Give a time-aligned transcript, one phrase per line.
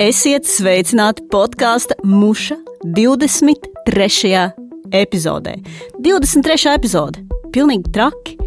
[0.00, 2.54] Esiet sveicināti podkāstu Muša
[2.96, 4.46] 23.
[4.96, 5.52] epizodē.
[6.00, 6.70] 23.
[6.72, 7.20] epizode.
[7.52, 8.38] Pilnīgi traki.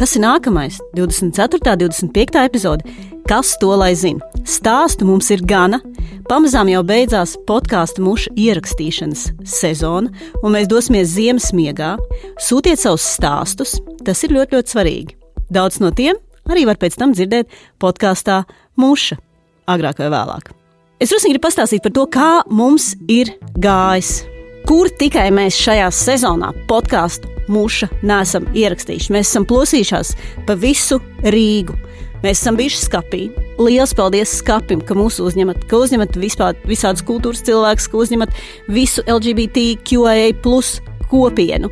[0.00, 0.78] Kas ir nākamais?
[0.96, 1.60] 24.
[1.60, 2.40] un 25.
[2.48, 2.88] epizode.
[3.28, 4.24] Kas to lai zina?
[4.48, 5.82] Stāstu mums ir gana.
[6.24, 10.08] Pamazām jau beidzās podkāstu muša ierakstīšanas sezona,
[10.40, 11.98] un mēs dosimies ziemas miegā.
[12.40, 13.76] Sūtiet savus stāstus,
[14.08, 15.20] tas ir ļoti, ļoti svarīgi.
[15.52, 16.16] Daudz no tiem
[16.48, 18.46] arī var pēc tam dzirdēt podkāstā
[18.80, 19.20] Muša
[19.68, 20.54] agrāk vai vēlāk.
[21.04, 24.22] Es drusku gribu pastāstīt par to, kā mums ir gājis.
[24.64, 29.12] Kur tikai mēs šajā sezonā podkāstu mūša nesam ierakstījuši.
[29.12, 30.14] Mēs esam plosījušās
[30.48, 30.96] pa visu
[31.28, 31.76] Rīgu.
[32.22, 33.20] Mēs esam bijuši skapī.
[33.60, 38.40] Lielas paldies skapim, ka mūs uzņemat, ka uzņemat vispār visādus kultūras cilvēkus, ka uzņemat
[38.72, 40.78] visu LGBTQIA plus
[41.12, 41.68] kopienu.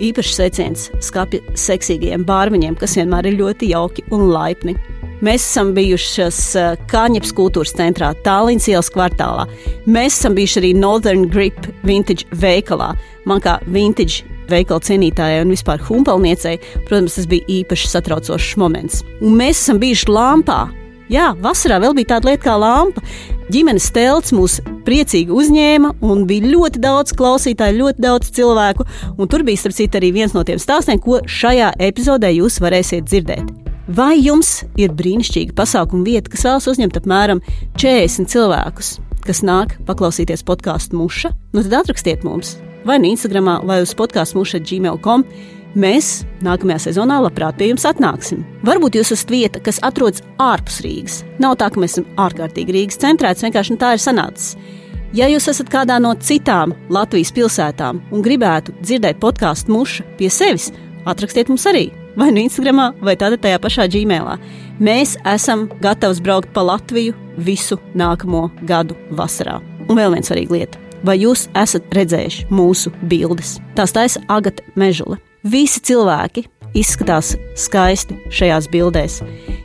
[0.00, 4.80] Īpašs sveiciens skapja seksīgajiem bārviņiem, kas vienmēr ir ļoti jauki un laipni.
[5.24, 9.46] Mēs esam bijušas eh, Kāņeps kultūras centrā, Tālīnas ielas kvartālā.
[9.88, 12.90] Mēs esam bijuši arī Northern Grip vintage veikalā.
[13.24, 19.00] Man kā vintage veikala cienītājai un vispār humpelniecei, protams, tas bija īpaši satraucošs moments.
[19.24, 20.60] Un mēs esam bijuši lampā.
[21.12, 23.00] Jā, vasarā vēl bija tāda lieta kā lampa.
[23.52, 28.88] Ģimenes telts mūs priecīgi uzņēma, un bija ļoti daudz klausītāju, ļoti daudz cilvēku.
[29.24, 33.63] Tur bija, starp citu, arī viens no tiem stāstiem, ko šajā epizodē jūs varēsiet dzirdēt.
[33.84, 37.42] Vai jums ir brīnišķīga pasākuma vieta, kas vēlas uzņemt apmēram
[37.76, 38.94] 40 cilvēkus,
[39.26, 41.34] kas nāk paklausīties podkāstu muša?
[41.52, 45.24] Nu tad atrakstiet mums vai nu Instagram, vai uz podkāstu muša gmail.com.
[45.74, 48.44] Mēs nākamajā sezonā labprāt pie jums atnāksim.
[48.64, 51.16] Varbūt jūs esat vieta, kas atrodas ārpus Rīgas.
[51.42, 54.54] Nav tā, ka mēs esam ārkārtīgi Rīgas centrēts, vienkārši tā ir sanācis.
[55.14, 60.70] Ja jūs esat kādā no citām Latvijas pilsētām un gribētu dzirdēt podkāstu muša pie sevis,
[61.10, 64.38] atrakstiet mums arī vai nu Instagram, vai tādā tajā pašā Gmailā.
[64.82, 69.60] Mēs esam gatavi braukt pa Latviju visu nākamo gadu vasarā.
[69.88, 70.80] Un vēl viena svarīga lieta.
[71.04, 73.58] Vai jūs esat redzējuši mūsu bildes?
[73.76, 75.18] Tās taisa Agata Mežula.
[75.44, 79.18] Visi cilvēki izskatās skaisti šajās bildēs.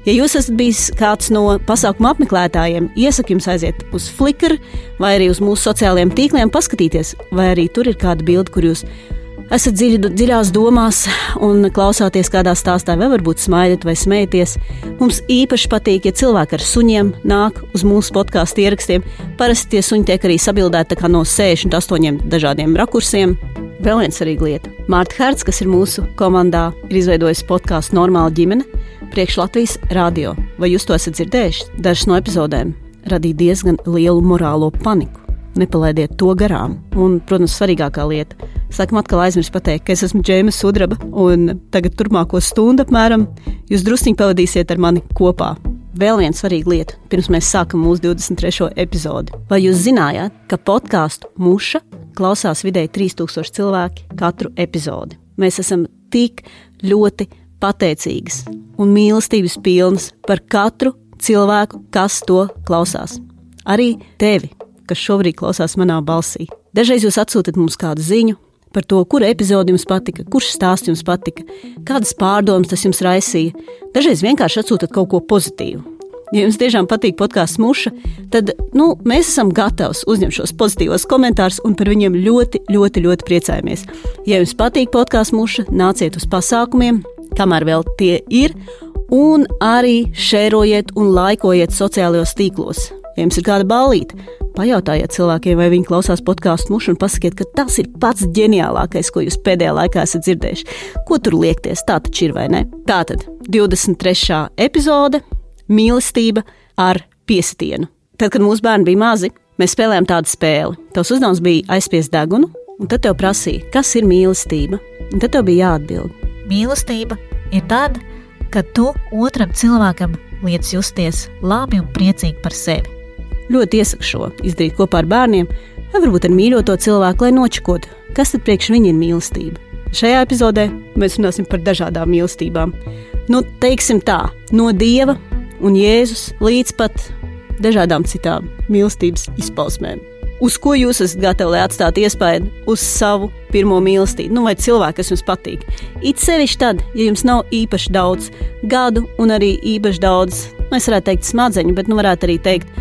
[0.06, 4.58] Ja jūs esat bijis kāds no pasākuma apmeklētājiem, iesaku jums aiziet uz Flickr
[5.00, 8.86] vai arī uz mūsu sociālajiem tīkliem, paskatīties, vai arī tur ir kāda bilde, kur jūs
[8.86, 9.19] esat
[9.50, 11.08] dziļi, dziļās domās
[11.42, 14.58] un klausāties kādā stāstā, vai varbūt smaidat vai smējaties.
[15.00, 19.06] Mums īpaši patīk, ja cilvēki ar suņiem nāk uz mūsu podkāstu ierakstiem.
[19.40, 23.38] Parasti tie suņi tiek arī sabildēti no 68 dažādiem rakursiem.
[23.80, 24.74] Vēl viena svarīga lieta.
[24.92, 28.68] Mārta Herts, kas ir mūsu komandā, ir izveidojusi podkāstu Normāla ģimene
[29.16, 30.36] priekš Latvijas radio.
[30.60, 31.72] Vai jūs to esat dzirdējuši?
[31.80, 32.76] Dažas no epizodēm
[33.10, 35.29] radīja diezgan lielu morālo paniku.
[35.58, 36.78] Nepalaidiet to garām.
[36.96, 41.96] Un, protams, svarīgākā lieta Sākam atkal aizmirst pateikt, ka es esmu Džēma Sudraba, un tagad
[41.98, 43.26] turpmāko stundu apmēram
[43.72, 45.56] jūs drusciņi pavadīsiet ar mani kopā.
[46.00, 48.70] Vēl viena svarīga lieta, pirms mēs sākam mūsu 23.
[48.78, 49.34] epizodi.
[49.50, 51.82] Vai jūs zinājāt, ka podkāstu muša
[52.20, 55.18] klausās vidēji 3000 cilvēki katru epizodi?
[55.42, 56.46] Mēs esam tik
[56.86, 57.26] ļoti
[57.60, 58.44] pateicīgas
[58.78, 63.18] un mīlestības pilnas par katru cilvēku, kas to klausās.
[63.66, 64.54] Arī tevi,
[64.90, 66.50] kas šobrīd klausās manā balsī.
[66.76, 68.38] Dažreiz jūs atsūtat mums kādu ziņu,
[68.74, 71.46] par to, kura epizode jums patika, kurš stāsts jums patika,
[71.88, 73.56] kādas pārdomas tas jums raisīja.
[73.96, 75.82] Dažreiz vienkārši atsūtat kaut ko pozitīvu.
[76.30, 77.90] Ja jums tiešām patīk podkāsts muša,
[78.30, 83.26] tad nu, mēs esam gatavi uzņemt šos pozitīvos komentārus un par viņiem ļoti, ļoti, ļoti
[83.26, 83.88] priecājamies.
[84.30, 87.02] Ja jums patīk podkāsts muša, nāciet uz pasākumiem,
[87.40, 88.54] kamēr vēl tie ir,
[89.10, 92.92] un arī šērojiet un laikojiet sociālajos tīklos.
[93.18, 94.14] Ja jums ir kāda balīta,
[94.56, 99.24] pajautājiet cilvēkiem, vai viņi klausās podkāstu mušu, un pasakiet, ka tas ir pats ģeniālākais, ko
[99.26, 100.68] jūs pēdējā laikā esat dzirdējuši.
[101.08, 101.84] Ko tur liekties?
[101.88, 102.66] Tā taču ir vai ne?
[102.90, 104.50] Tā tad 23.
[104.58, 105.22] epizode-
[105.78, 106.44] mīlestība
[106.78, 107.88] ar piesitienu.
[108.18, 110.78] Tad, kad mūsu bērni bija mazi, mēs spēlējām tādu spēli.
[110.94, 112.50] Tavs uzdevums bija aizspiest degunu,
[112.80, 114.80] un tad tev prasīja, kas ir mīlestība.
[115.14, 116.12] Un tad tev bija jāatbild.
[116.50, 117.18] Mīlestība
[117.52, 118.00] ir tad,
[118.52, 122.99] kad tu otram cilvēkam liec justies labi un priecīgi par sevi.
[123.50, 125.50] Ļoti iesaku šo izdarīt kopā ar bērniem,
[125.94, 129.70] vai varbūt ar mīļoto cilvēku, lai nočakotu, kas tad priekš viņa ir mīlestība.
[129.96, 130.68] Šajā epizodē
[131.02, 132.76] mēs runāsim par dažādām mīlestībām.
[133.30, 135.18] Nu, teiksim tā, no dieva
[135.66, 137.10] un Jēzus līdz pat
[137.64, 140.02] dažādām citām mīlestības izpausmēm.
[140.40, 145.02] Uz ko jūs esat gatavi, lai atstātu iespēju uz savu pirmo mīlestību, nu, vai cilvēku,
[145.02, 145.66] kas jums patīk?
[146.00, 148.30] It sevišķi tad, ja jums nav īpaši daudz
[148.72, 152.72] gadu un arī īpaši daudz, nu, varētu teikt, smadzeņu, bet nu varētu arī teikt,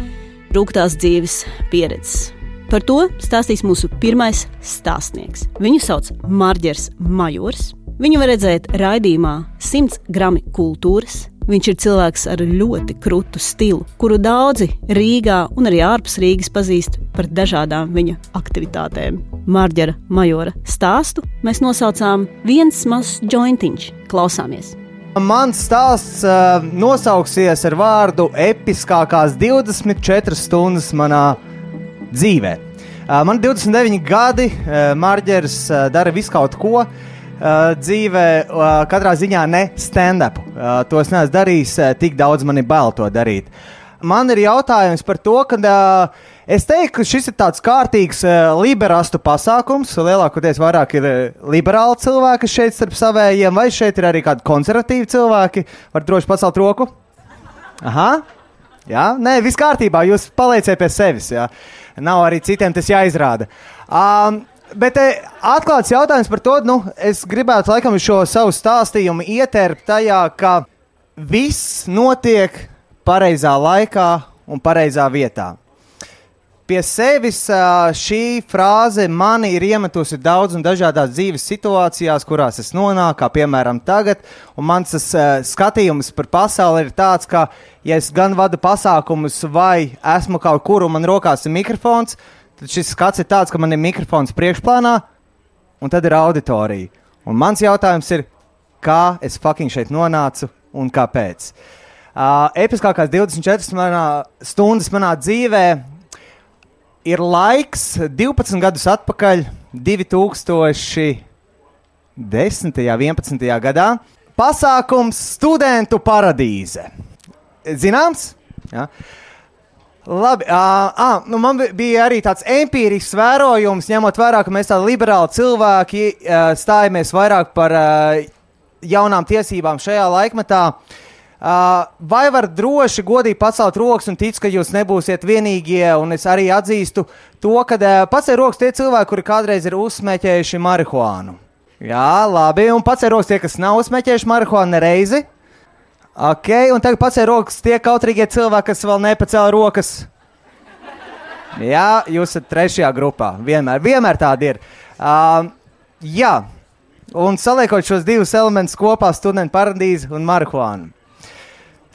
[0.57, 1.43] rūktās dzīves
[1.73, 2.33] pieredzes.
[2.69, 5.47] Par to stāstīs mūsu pirmais stāstnieks.
[5.63, 7.73] Viņu sauc Marģers Majors.
[7.99, 9.35] Viņu var redzēt raidījumā
[9.65, 11.27] 100 grami kultūras.
[11.49, 16.99] viņš ir cilvēks ar ļoti krūtu stilu, kuru daudzi Rīgā un arī ārpus Rīgas pazīst
[17.17, 19.23] par dažādām viņa aktivitātēm.
[19.47, 23.89] Mārģera Majora stāstu mēs nosaucām viens mazs jointiņš.
[24.13, 24.77] Klausāmies!
[25.17, 31.33] Mans stāsts uh, nosauksies ar vārdu episkākās 24 stundas manā
[32.13, 32.53] dzīvē.
[33.09, 36.85] Uh, man ir 29 gadi, uh, Marģers uh, dara visu kaut ko.
[36.85, 40.43] Uh, dzīvē uh, katrā ziņā ne stand-up.
[40.45, 43.49] Uh, to es neesmu darījis, uh, tik daudz man ir bail to darīt.
[44.05, 48.55] Man ir jautājums par to, ka uh, Es teiktu, ka šis ir tāds kārtīgs uh,
[48.57, 49.91] liberāstu pasākums.
[50.01, 51.19] Lielākoties vairāk ir uh,
[51.53, 55.67] liberāli cilvēki šeit starp savējiem, vai šeit ir arī kādi konservatīvi cilvēki.
[55.93, 56.87] Var droši pacelt roku.
[57.85, 58.09] Aha.
[58.89, 60.07] Jā, nē, viss kārtībā.
[60.09, 61.29] Jūs palieciet pie sevis.
[61.37, 61.51] Jā.
[62.01, 63.51] Nav arī citiem tas jāizrāda.
[63.89, 65.05] Um, Bet e,
[65.49, 70.59] atklāts jautājums par to, nu, es gribētu laikam šo savu stāstījumu ietērpt tajā, ka
[71.17, 72.67] viss notiek
[73.09, 74.11] pareizā laikā
[74.45, 75.55] un pareizā vietā
[76.69, 77.47] pie sevis
[77.97, 83.81] šī frāze mani ir iemetusi daudz un dažādās dzīves situācijās, kurās es nonāku, kā piemēram
[83.81, 84.21] tagad.
[84.59, 85.07] Un mans tas,
[85.49, 87.47] skatījums par pasauli ir tāds, ka,
[87.89, 92.21] ja es gan vadu pasākumus, vai esmu kaut kur un man rokās ir mikrofons,
[92.61, 94.95] tad šis skats ir tāds, ka man ir mikrofons priekšplānā,
[95.81, 96.93] un tad ir auditorija.
[97.29, 98.29] Un mans jautājums ir,
[98.85, 101.53] kā es fucking šeit nonācu un kāpēc?
[102.19, 104.09] Uh, episkākās 24 manā,
[104.43, 105.98] stundas manā dzīvēm
[107.09, 111.25] ir laiks 12 gadus atpakaļ, 2010.
[112.19, 113.61] un 11.
[113.65, 113.89] gadā.
[114.39, 116.85] Pasākums Studentu paradīze.
[117.67, 118.35] Zināms?
[118.71, 118.87] Ja?
[120.09, 120.55] Labi, uh,
[120.95, 126.05] uh, nu man bija arī tāds empirisks vērojums, ņemot vērā, ka mēs tādi liberāli cilvēki
[126.57, 127.71] stājamies vairāk par
[128.81, 130.63] jaunām tiesībām šajā laikmetā.
[130.71, 131.08] Uh,
[131.39, 135.87] vai var droši, godīgi pacelt rokas un tic, ka jūs nebūsiet vienīgie?
[136.01, 137.05] Un es arī atzīstu
[137.39, 141.37] to, ka uh, pacēl rokas tie cilvēki, kuri kādreiz ir uzsmēķējuši marihuānu.
[141.79, 145.23] Jā, labi, un pacēl rokas tie, kas nav uzsmēķējuši marihuānu nereizi.
[146.19, 149.93] Ok, un tagad pacēl rokas tie kautrīgie cilvēki, kas vēl nepacēla rokas.
[151.63, 153.37] Jā, jūs esat trešajā grupā.
[153.47, 154.59] Vienmēr, vienmēr tāda ir.
[154.99, 155.47] Uh,
[156.03, 156.35] jā,
[157.15, 160.91] un saliekot šos divus elementus kopā, studentu paradīzi un marihuānu.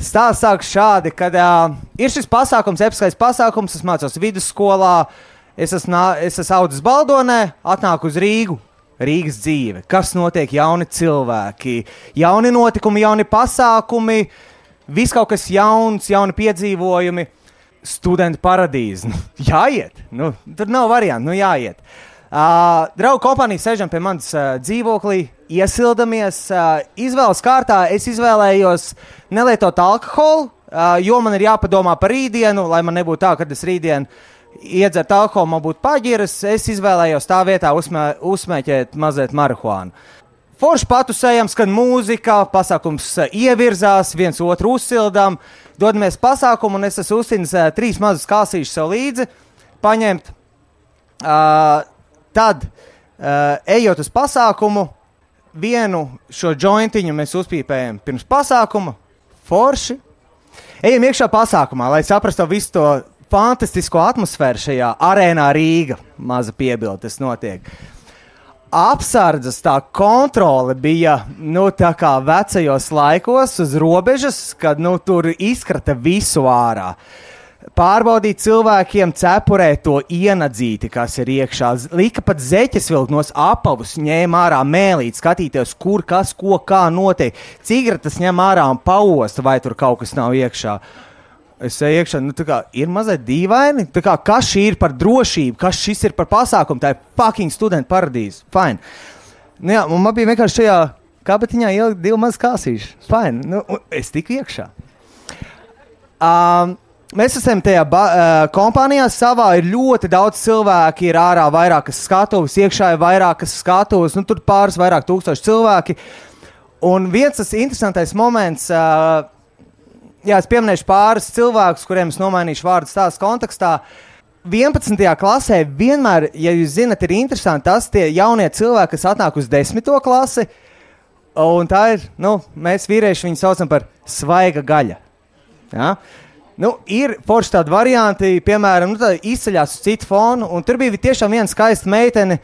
[0.02, 5.06] Stāsts sākas šādi, kad uh, ir šis pasākums, episkais pasākums, es mācos vidusskolā,
[5.56, 8.58] es esmu, es esmu audzis Baldonē, atnāku uz Rīgu.
[9.04, 11.80] Rīgas dzīve, kas notiek, jauni cilvēki,
[12.22, 14.20] jauni notikumi, jauni pasākumi,
[14.94, 17.26] viss kaut kas jauns, jauni piedzīvojumi,
[17.84, 19.10] studentu paradīze.
[19.10, 19.20] Nu,
[19.50, 21.82] jāiet, nu, tur nav variantu, nu jāiet.
[21.82, 22.13] Uh,
[22.98, 26.40] draugu kompānija sēžam pie manas uh, dzīvoklī, iesildamies.
[26.50, 28.88] Uh, izvēles kārtā es izvēlējos
[29.30, 33.62] nelietot alkoholu, uh, jo man ir jāpadomā par rītdienu, lai man nebūtu tā, ka es
[33.70, 34.10] rītdienu
[34.66, 36.40] iedzert alkoholu, man būtu paģiras.
[36.56, 39.94] Es izvēlējos tā vietā uzmē, uzsmēķēt mazliet marihuānu.
[40.58, 45.38] Forši patusējam, skan mūzika, pasākums ievirzās, viens otru uzsildām,
[45.78, 49.30] dodamies pasākumu, un es esmu uzsācis uh, trīs mazus kāsīšus sev līdzi,
[49.86, 50.40] paņemt.
[51.22, 51.93] Uh,
[52.34, 54.88] Tad, uh, ejot uz pasākumu,
[55.54, 58.96] vienu šo jointiņu mēs uzpīpējam pirms pasākuma,
[59.50, 60.00] forši.
[60.84, 62.86] Ejam iekšā pasākumā, lai saprastu visu to
[63.32, 66.00] fantastisko atmosfēru šajā arēnā Rīga.
[66.18, 67.70] Maza piebilde, tas notiek.
[68.74, 75.94] Apsardzes tā kontrole bija nu, tā kā vecajos laikos uz robežas, kad nu, tur izkrata
[75.94, 76.96] visu ārā.
[76.98, 77.33] Uh,
[77.78, 81.72] pārbaudīt cilvēkiem, cepurē to ienadzīti, kas ir iekšā.
[81.96, 87.38] Lika pat zeķes vilkt no apavus, ņēma ārā mēlīt, skatīties, kur kas, ko, kā notiek.
[87.66, 90.78] Cigaretes ņem ārā un pausta, vai tur kaut kas nav iekšā.
[91.64, 93.88] Es eju iekšā, nu, tā kā ir mazliet dīvaini.
[94.04, 96.82] Kā, kas šī ir par drošību, kas šis ir par pasākumu?
[96.84, 98.44] Tā ir fucking studenta paradīze.
[98.52, 98.84] Fine.
[99.64, 100.78] Nu, jā, man bija vienkārši šajā
[101.24, 102.98] kabatiņā ielikt divu mazu kāsīšu.
[103.08, 103.46] Fine.
[103.48, 103.64] Nu,
[103.96, 104.68] es tiku iekšā.
[106.24, 106.76] Um,
[107.14, 109.52] Mēs esam tajā ba, uh, kompānijā savā.
[109.60, 114.80] Ir ļoti daudz cilvēku, ir ārā vairākas skatuves, iekšā ir vairākas skatuves, nu, tur pāris
[114.82, 115.96] vairāk tūkstoši cilvēki.
[116.90, 119.28] Un viens tas interesantais moments, uh,
[120.26, 123.76] jā, es pieminēšu pāris cilvēkus, kuriem es nomainīšu vārdu stāstu kontekstā.
[124.50, 124.98] 11.
[125.22, 129.86] klasē vienmēr, ja jūs zinat, ir interesanti tas, tie jaunie cilvēki, kas atnāk uz 10.
[130.04, 130.50] klasi.
[131.46, 134.98] Un tā ir, nu, mēs vīrieši viņu saucam par svaiga gaļa.
[135.74, 135.94] Ja?
[136.62, 141.50] Nu, ir forši tādi varianti, piemēram, nu, izceļās uz citu fonu, tur bija tiešām viena
[141.50, 142.38] skaista meitene,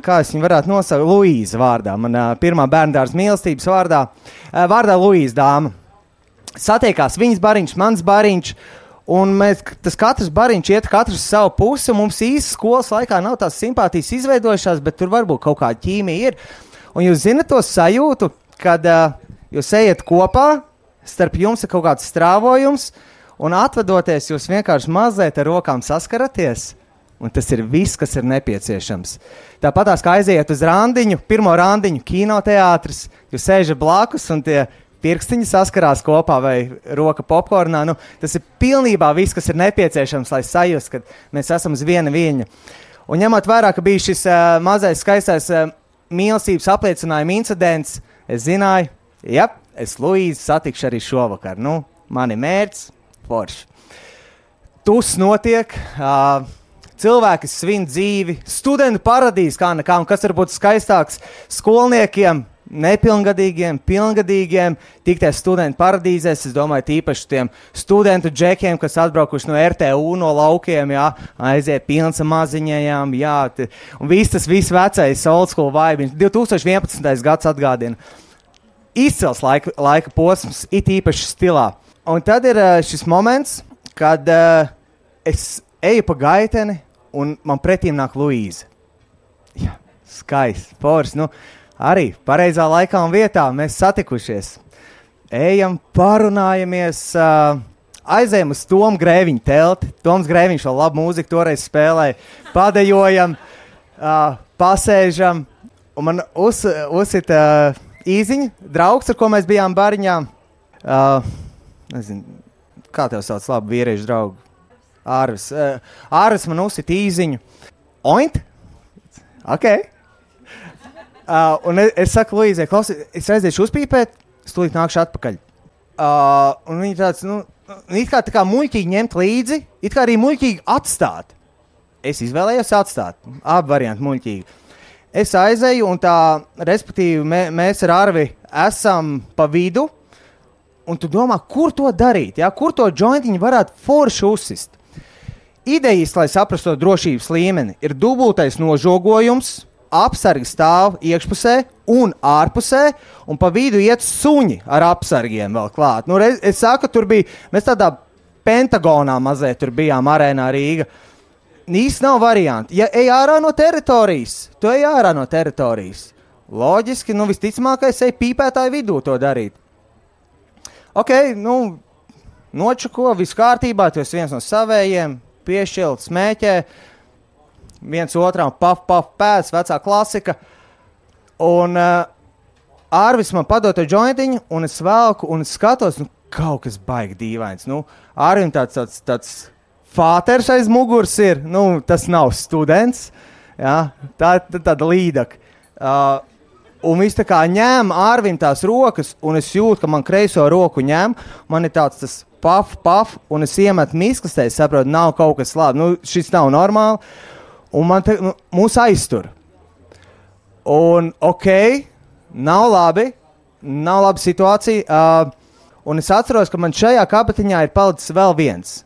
[0.00, 1.98] kā es viņu varētu nosaukt, Luīza vārdā.
[2.00, 4.06] Manā pirmā bērnu dārza mīlestības vārdā,
[4.72, 5.74] vārdā Luīza dāma.
[6.56, 8.54] satiekās viņas bariņš, mans bariņš.
[9.12, 13.18] Un mēs, tas katrs bariņš iet katrs uz savu pusi, un mums īstenībā skolas laikā
[13.20, 16.38] nav tās simpātijas izveidojušās, bet tur varbūt kaut kāda ķīmija ir.
[16.94, 18.30] Un jūs zinat to sajūtu,
[18.62, 19.16] kad uh,
[19.50, 20.62] jūs ejat kopā,
[21.04, 22.92] starp jums ir kaut kāds strāvojums,
[23.42, 26.72] un atvadoties, jūs vienkārši mazliet ar rokām saskaraties.
[27.22, 29.18] Un tas ir viss, kas ir nepieciešams.
[29.62, 34.64] Tāpat kā aiziet uz randiņu, pirmo randiņu, kinoteātris, jūs sēžat blakus un tie
[35.02, 36.56] pirkstiņi saskarās kopā vai
[36.98, 37.84] roka popkornā.
[37.86, 42.10] Nu, tas ir pilnībā viss, kas ir nepieciešams, lai sajustu, ka mēs esam uz viena
[42.10, 42.48] viļņa.
[43.10, 45.70] Un ņemot vērā, ka bija šis uh, mazais skaistais uh,
[46.10, 48.90] mīlestības apliecinājuma incidents, es zināju,
[49.30, 49.46] ja
[49.78, 51.58] es Luīzu satikšu arī šovakar.
[51.58, 51.80] Nu,
[52.12, 52.90] mani mērķis,
[53.32, 53.64] forši.
[54.84, 55.72] Tus notiek.
[55.96, 56.48] Uh,
[57.02, 61.18] cilvēki svin dzīvi, studentu paradīze, kā nekā, un kas var būt skaistāks
[61.50, 66.46] skolniekiem, nepilngadīgiem, pilngadīgiem, tikties studentu paradīzēs.
[66.48, 71.08] Es domāju, tīpaši tiem studentu džekiem, kas atbraukuši no RTU, no laukiem, jā,
[71.52, 73.36] aiziet pilns maziņajām, jā,
[73.98, 76.12] un viss tas viss vecais old school vibe.
[76.16, 77.12] 2011.
[77.24, 77.98] gads atgādina.
[78.92, 81.72] Izcils laika, laika posms, it īpaši stilā.
[82.02, 83.60] Un tad ir uh, šis moments,
[83.94, 84.66] kad uh,
[85.22, 86.80] es eju pa gaiteni,
[87.14, 88.66] un man pretī nāk Luīza.
[89.54, 89.76] Jā,
[90.10, 91.20] skaisti, forši.
[91.20, 91.28] Nu,
[91.78, 94.56] arī pareizā laikā un vietā mēs satikušies.
[95.30, 97.04] Ejam, parunājamies.
[97.14, 97.62] Uh,
[98.02, 99.92] Aizejam uz Tomu Grēviņu telti.
[100.02, 102.18] Toms Grēviņš vēl labu mūziku toreiz spēlēja.
[102.50, 105.44] Padejojam, uh, pasēžam.
[105.94, 110.18] Un man uz, uzsita uh, īziņa, draugs, ar ko mēs bijām bariņā.
[110.82, 111.30] Uh,
[111.92, 112.40] nezinu,
[112.94, 114.36] kā tev sauc, labi, vīriešu draugu.
[115.02, 115.48] Ārvis.
[115.54, 115.78] Uh,
[116.14, 117.40] Ārvis man uzsita īziņu.
[118.12, 118.38] Oint?
[119.42, 119.66] Ok.
[121.26, 124.14] Uh, un es, es saku, Luīzai, klausies, es aiziešu uzpīpēt,
[124.48, 125.38] stulīt nākšu atpakaļ.
[125.92, 127.42] Uh, un viņi tāds, nu,
[127.92, 131.34] it kā tā kā muļķīgi ņemt līdzi, it kā arī muļķīgi atstāt.
[132.02, 133.18] Es izvēlējos atstāt.
[133.42, 134.58] Abi varianti muļķīgi.
[135.22, 136.16] Es aizēju, un tā,
[136.56, 138.24] respektīvi, mē, mēs ar Arvi
[138.64, 139.84] esam pa vidu,
[140.86, 142.50] un tu domā, kur to darīt, ja?
[142.50, 144.78] kur to jointiņu varētu forši uzsist.
[145.62, 149.60] Idejas, lai saprastu to drošības līmeni, ir dubultais nožogojums,
[149.92, 151.54] apsargi stāv iekšpusē
[151.92, 152.88] un ārpusē,
[153.28, 156.08] un pa vidu iet suņi ar apsargiem vēl klāt.
[156.10, 157.92] Nu, reiz, es saku, tur bija, mēs tādā
[158.46, 160.88] pentagonā mazliet tur bijām arēnā Rīgā.
[161.72, 162.74] Īsti nav varianti.
[162.80, 166.08] Ja ej ārā no teritorijas, tu ej ārā no teritorijas.
[166.52, 169.54] Loģiski, nu visticamākais, ej pīpētāju vidū to darīt.
[170.92, 171.08] Ok,
[171.40, 171.78] nu,
[172.52, 175.14] nočuko, viss kārtībā, tu esi viens no savējiem,
[175.48, 176.56] piešķilt smēķē,
[177.94, 180.34] viens otram paf, paf, pēc, vecā klasika.
[181.42, 182.02] Un uh,
[182.92, 187.16] Ārvis man padod to jointiņu, un es velku, un es skatos, nu, kaut kas baigi
[187.22, 187.64] dīvains.
[187.70, 189.32] Nu, Ārvim tāds, tāds, tāds
[189.96, 193.08] fāters aiz muguras ir, nu, tas nav students,
[193.56, 193.78] jā,
[194.20, 195.40] tā tā, tāda līdaka.
[195.80, 196.20] Uh,
[196.82, 200.82] Un viņš tā kā ņēma ārvim tās rokas, un es jūtu, ka man kreiso roku
[200.82, 201.14] ņem.
[201.50, 205.78] Man ir tāds tas paf, paf, un es iemetu miskastē, saprotu, nav kaut kas labi.
[205.78, 206.98] Nu, šis nav normāli.
[207.72, 209.30] Un man te, nu, mūs aiztur.
[210.66, 211.48] Un ok,
[212.34, 213.08] nav labi,
[213.62, 214.82] nav laba situācija.
[214.82, 215.30] Uh,
[215.86, 218.80] un es atceros, ka man šajā kabatiņā ir palicis vēl viens.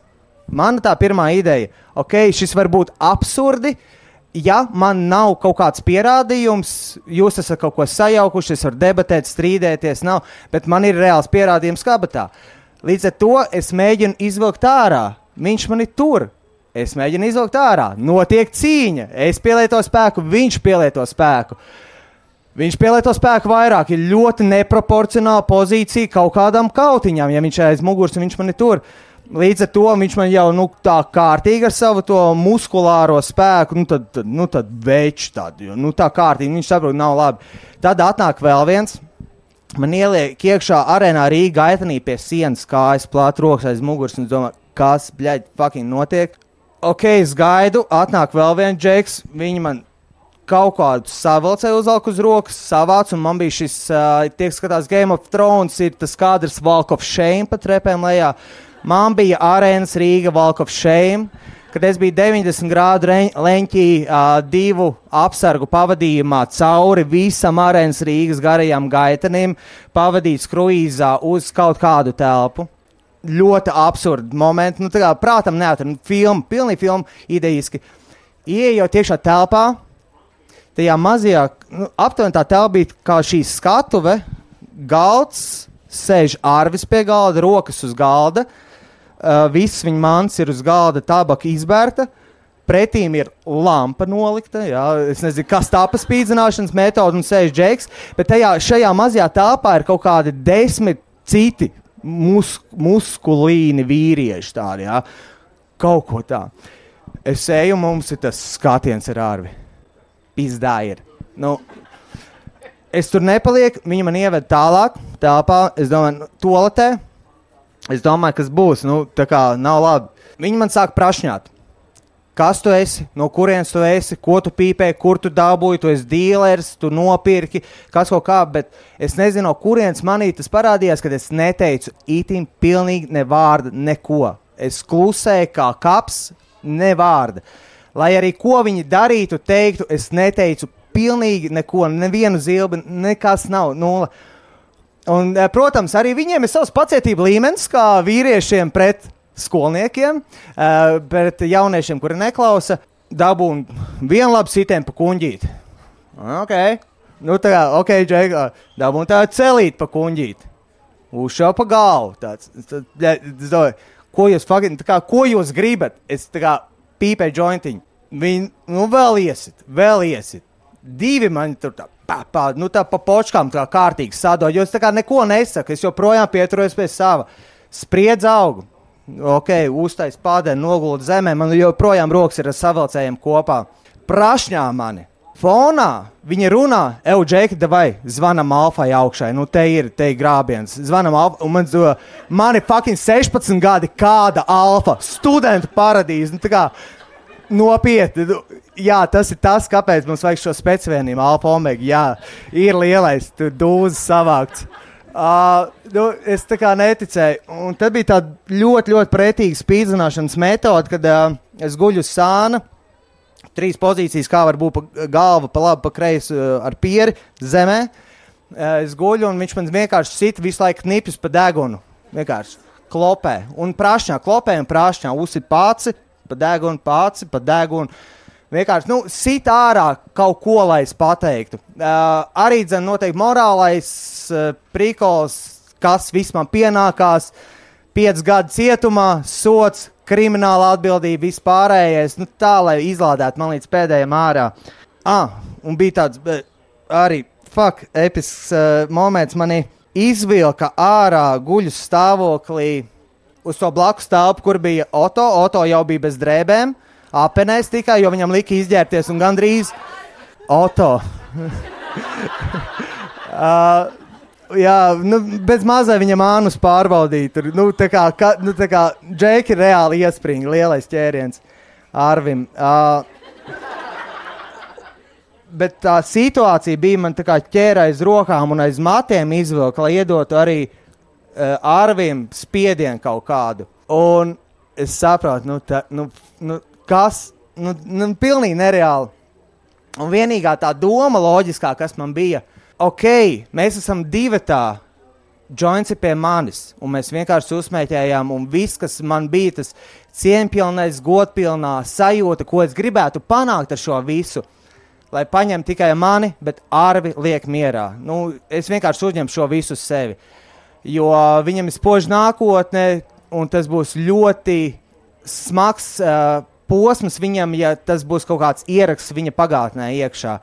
[0.47, 3.96] Mana tā pirmā ideja, ok, šis var būt absurdi, uh,
[4.45, 6.71] ja man nav kaut kāds pierādījums,
[7.07, 11.85] jūs esat kaut ko sajaukuši, es varu debatēt, strīdēties, nav, bet man ir reāls pierādījums
[11.85, 12.27] kabatā.
[12.87, 15.17] Līdz ar to es mēģinu izvilkt ārā.
[15.37, 16.29] Viņš man ir tur.
[16.77, 17.91] Es mēģinu izvilkt ārā.
[17.97, 19.09] Notiek cīņa.
[19.27, 21.57] Es pielieto spēku, viņš pielieto spēku.
[22.57, 28.17] Viņš pielieto spēku vairāk, ir ļoti neproporcionāla pozīcija kaut kādam kautiņam, ja viņš aiz muguras
[28.17, 28.81] un viņš man ir tur.
[28.81, 33.87] Uh, Līdz ar to viņš man jau nu, tā kārtīgi ar savu muskulāro spēku, nu
[33.89, 37.49] tad, tad, nu, tad veids tādu, nu tā kārtīgi, viņš saprot, nav labi.
[37.83, 38.95] Tad atnāk vēl viens.
[39.77, 44.31] Man ieliek iekšā arēnā Rīgā gaitenī pie sienas, kājas plāt rokas aiz muguras, un es
[44.31, 46.37] domāju, kas, bļaļ, fucking notiek.
[46.87, 49.81] Ok, es gaidu, atnāk vēl viens džeks, viņi man
[50.47, 55.11] kaut kādu savilcēju uzvalku uz rokas, savāc, un man bija šis, uh, tiek skatās Game
[55.11, 58.31] of Thrones, ir tas kadrs Walk of Shame pa trepēm lejā.
[58.31, 61.31] Uh, Man bija arēnas Rīga Walk of Shame,
[61.73, 68.87] kad es biju 90 grādu leņķī uh, divu apsargu pavadījumā cauri visam arēnas Rīgas garajam
[68.89, 69.55] gaitanim,
[69.95, 72.67] pavadīts kruīzā uz kaut kādu telpu.
[73.27, 74.83] Ļoti absurdi momenti.
[74.85, 77.81] Nu, kā, prātam, neatrunāt filmu, pilnīgi filmu, idejiski.
[78.47, 79.63] Iejot iekšā telpā,
[80.77, 84.19] tajā mazajā, nu, aptuveni tā telpa bija kā šī skatuve,
[84.87, 85.67] galds,
[85.97, 91.49] sēž ārvis pie galda, rokas uz galda, uh, viss viņa mans ir uz galda, tabaka
[91.49, 92.07] izbērta.
[92.67, 94.65] Pretīm ir lampa nolikta.
[94.67, 94.83] Jā.
[95.07, 97.87] Es nezinu, kas tā pa spīdzināšanas metode un sēž džeks,
[98.17, 101.69] bet tajā, šajā mazajā telpā ir kaut kādi desmit citi
[102.03, 104.51] mus, muskulīni vīrieši.
[104.57, 104.99] Tādi, jā.
[105.79, 106.73] kaut ko tādu.
[107.27, 109.49] Es eju, mums ir tas skatiens ar ārvi.
[110.37, 111.01] Pizdā ir.
[111.39, 111.57] Nu,
[112.97, 115.61] es tur nepalieku, viņa man ieveda tālāk, telpā.
[115.79, 116.87] Es domāju, nu, toaletē.
[117.93, 118.83] Es domāju, kas būs.
[118.87, 120.25] Nu, tā kā nav labi.
[120.41, 121.53] Viņi man sāk prašņāt.
[122.37, 126.05] Kas tu esi, no kurienes tu esi, ko tu pīpē, kur tu dabūji, tu esi
[126.05, 128.69] dealers, tu nopirki, kas kaut kā, bet
[129.01, 134.35] es nezinu, no kurienes manī tas parādījās, kad es neteicu itim pilnīgi ne vārdu, neko.
[134.53, 136.19] Es klusēju kā kaps,
[136.61, 137.41] ne vārda.
[137.97, 143.75] Lai arī ko viņi darītu, teiktu, es neteicu pilnīgi neko, nevienu zilbi, nekas nav.
[143.77, 144.09] Nula.
[145.07, 149.05] Un, eh, protams, arī viņiem ir savs pacietība līmenis, kā vīriešiem pret
[149.37, 150.21] skolniekiem,
[151.09, 152.79] bet jauniešiem, kuri neklausa,
[153.13, 155.49] dabūna vienu labu sitienu pa kuģīti.
[156.43, 156.79] Okay.
[157.21, 158.43] Nu, tā kā, ok, Džeka,
[158.79, 160.49] dabūna tādu celīt pa kuģīti.
[161.17, 162.15] Uzšāva pa galvu.
[162.21, 163.13] Tāds, tā, tā,
[163.47, 163.61] tā,
[164.13, 165.95] ko jūs, fucking, kā, ko jūs gribat?
[166.09, 166.57] Es tā kā
[167.01, 167.81] pīpēju jointiņu.
[168.17, 170.43] Viņi, nu, vēl iesit, vēl iesit.
[170.81, 174.71] Divi man tur tā, pa, pa, nu, tā pa počkām tā kārtīgi sadod, jo es
[174.71, 177.27] tā kā neko nesaku, es joprojām pieturos pie sava.
[177.73, 178.63] Spriedz augu,
[179.07, 179.51] ok,
[179.83, 183.65] uztais pādēnu, nogulda zemē, man joprojām rokas ir ar savilcējiem kopā.
[184.07, 185.07] Prašņā mani.
[185.37, 186.81] Fonā viņa runā,
[187.13, 189.29] Eudžēka, vai zvanam Alfai augšai.
[189.37, 190.79] Nu, te ir, te ir grābiens.
[190.87, 191.93] Zvanam Alfai, un man zvanīja,
[192.29, 196.33] man ir fucking 16 gadi, kāda Alfa, studentu paradīze.
[196.33, 196.41] Nu,
[197.49, 198.25] nopietni.
[198.29, 198.41] Nu,
[198.79, 201.83] jā, tas ir tas, kāpēc mums vajag šo specifiku, Alfa Omega.
[201.83, 202.03] Jā,
[202.51, 204.67] ir lielais, dūzis savākts.
[205.17, 207.39] Uh, nu, es tā kā neticēju.
[207.65, 212.61] Un tad bija tāda ļoti, ļoti pretīga spīdzināšanas metode, kad uh, es guļu uz sāna.
[213.57, 217.79] Trīs pozīcijas, kā var būt pa galva, pa labi, pa kreisi uh, ar pieri zemē.
[217.87, 221.81] Uh, es guļu, un viņš man vienkārši sit visu laiku knipjas pa degunu.
[222.13, 222.61] Vienkārši
[222.93, 223.39] klopē.
[223.57, 225.95] Un prāšņā, klopē un prāšņā uzsit pāci,
[226.29, 227.91] pa degunu, pāci, pa degunu.
[228.53, 231.59] Vienkārši nu, sit ārā kaut ko, lai es pateiktu.
[231.75, 233.89] Uh, arī dzen, noteikti morālais
[234.31, 235.35] uh, prikols,
[235.83, 237.33] kas vismaz pienākās.
[237.97, 242.15] Pieci gadi cietumā, sots, krimināla atbildība, vispārējais.
[242.21, 244.51] Nu, tā, lai izlādētu man līdz pēdējiem ārā.
[245.07, 246.39] Ah, un bija tāds uh,
[246.87, 249.35] arī fuck, episks uh, moments.
[249.35, 249.65] Mani
[249.97, 252.85] izvilka ārā guļu stāvoklī
[253.47, 255.23] uz to blakus telpu, kur bija Oto.
[255.43, 256.75] Oto jau bija bez drēbēm
[257.15, 259.71] apenēs tikai, jo viņam lika izģērbties un gandrīz
[260.51, 260.97] auto.
[263.31, 263.87] uh,
[264.59, 267.33] jā, nu, bez mazā viņa mānus pārbaudīt.
[267.35, 271.41] Tur, nu, tā kā, ka, nu, tā kā Džeki reāli iespringa, lielais ķēriens
[271.95, 272.45] Arvim.
[272.53, 273.03] Uh,
[275.57, 279.95] bet tā situācija bija man tā kā ķēra aiz rokām un aiz matiem izvilka, lai
[280.01, 280.86] iedotu arī uh,
[281.61, 283.67] Arvim spiedienu kaut kādu.
[283.93, 284.35] Un
[284.77, 286.07] es saprotu, nu, tā, nu,
[286.39, 289.13] nu, kas nu, nu, pilnīgi nereāli.
[289.97, 292.43] Un vienīgā tā doma, loģiskā, kas man bija,
[292.77, 293.07] ok,
[293.57, 294.77] mēs esam divi tā,
[295.49, 299.73] joints ir pie manis, un mēs vienkārši uzmēķējām, un viss, kas man bija tas
[300.17, 304.43] cieņpilnais, godpilnā sajūta, ko es gribētu panākt ar šo visu,
[305.13, 307.89] lai paņemtu tikai mani, bet Arvi liek mierā.
[307.97, 310.17] Nu, es vienkārši uzņemu šo visu uz sevi,
[310.83, 311.09] jo
[311.47, 314.59] viņam ir spoža nākotne, un tas būs ļoti
[315.27, 315.95] smags.
[316.03, 320.37] Uh, posms viņam, ja tas būs kaut kāds ieraksts viņa pagātnē iekšā.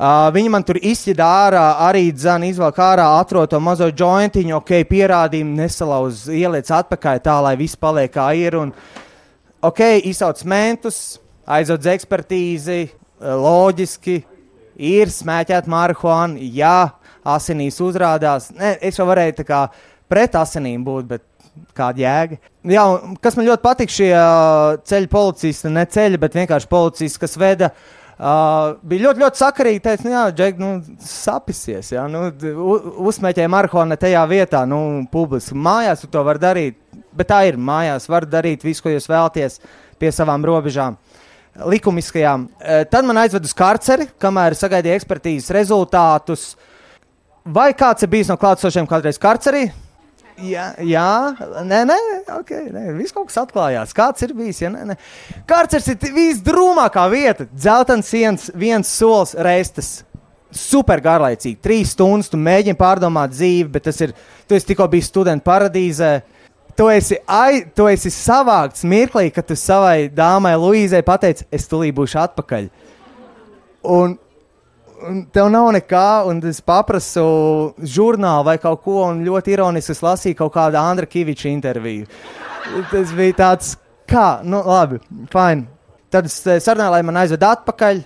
[0.00, 4.72] Uh, viņi man tur izsida ārā, arī dzēna izvelk ārā, atrod to mazo jointiņu, ok,
[4.88, 8.56] pierādījumu, nesalauz, ieliec atpakaļ tā, lai viss paliek kā ir.
[8.58, 8.72] Un,
[9.66, 12.80] ok, izsauc mentus, aizved ekspertīzi,
[13.20, 14.22] loģiski,
[14.80, 18.50] ir smēķēt marihuānu, jā, asinīs uzrādās.
[18.56, 19.64] Ne, es jau varēju tā kā
[20.10, 21.26] pret asinīm būt, bet
[21.76, 22.38] kāda jēga.
[22.70, 22.84] Jā,
[23.22, 27.70] kas man ļoti patīk, šie uh, ceļu policisti, ne ceļi, bet vienkārši policisti, kas veda.
[28.20, 29.80] Uh, bija ļoti, ļoti sakarīgi.
[29.84, 30.70] Teica, nu, jā, Džek, nu,
[31.04, 31.94] sapisies.
[31.94, 32.26] Jā, nu,
[33.08, 34.80] uzsmēķēja marihuānu tajā vietā, nu,
[35.12, 35.56] publiski.
[35.56, 36.76] Mājās to var darīt,
[37.16, 37.56] bet tā ir.
[37.56, 39.60] Mājās var darīt visu, ko jūs vēlaties
[40.00, 40.98] pie savām robežām.
[41.70, 42.44] Likumiskajām.
[42.60, 46.52] Uh, tad man aizved uz karceri, kamēr sagaidīja ekspertīzes rezultātus.
[47.44, 49.70] Vai kāds ir bijis no klātsošiem kādreiz karcerī?
[50.40, 51.36] Jā, jā,
[51.68, 51.96] nē, nē,
[52.38, 53.90] okay, nē, viss kaut kas atklājās.
[53.96, 54.62] Kāds ir bijis?
[54.62, 54.70] Ja?
[54.72, 54.96] Nē, nē.
[55.48, 57.44] Karcers ir visdrūmākā vieta.
[57.60, 59.98] Zeltains sienas, viens solis, reistas.
[60.50, 61.60] super garlaicīgi.
[61.62, 64.14] Trīs stundas tu mēģini pārdomāt dzīvi, bet tas ir.
[64.48, 66.22] Tu esi tikko bijis students paradīzē.
[66.76, 71.94] Tu esi, ai, tu esi savākts mirklī, kad tu savai dāmai Luīzai pateici, es tulīt
[71.94, 72.70] būšu atpakaļ.
[73.90, 74.16] Un
[75.34, 77.24] tev nav nekā, un es paprasu
[77.80, 82.08] žurnālu vai kaut ko, un ļoti ironiski es lasīju kaut kādu Andra Kaviča interviju.
[82.90, 83.74] Tas bija tāds,
[84.10, 85.00] kā, nu, labi,
[85.32, 85.66] fine.
[86.10, 88.02] Tad es sarunāju, lai man aizved atpakaļ,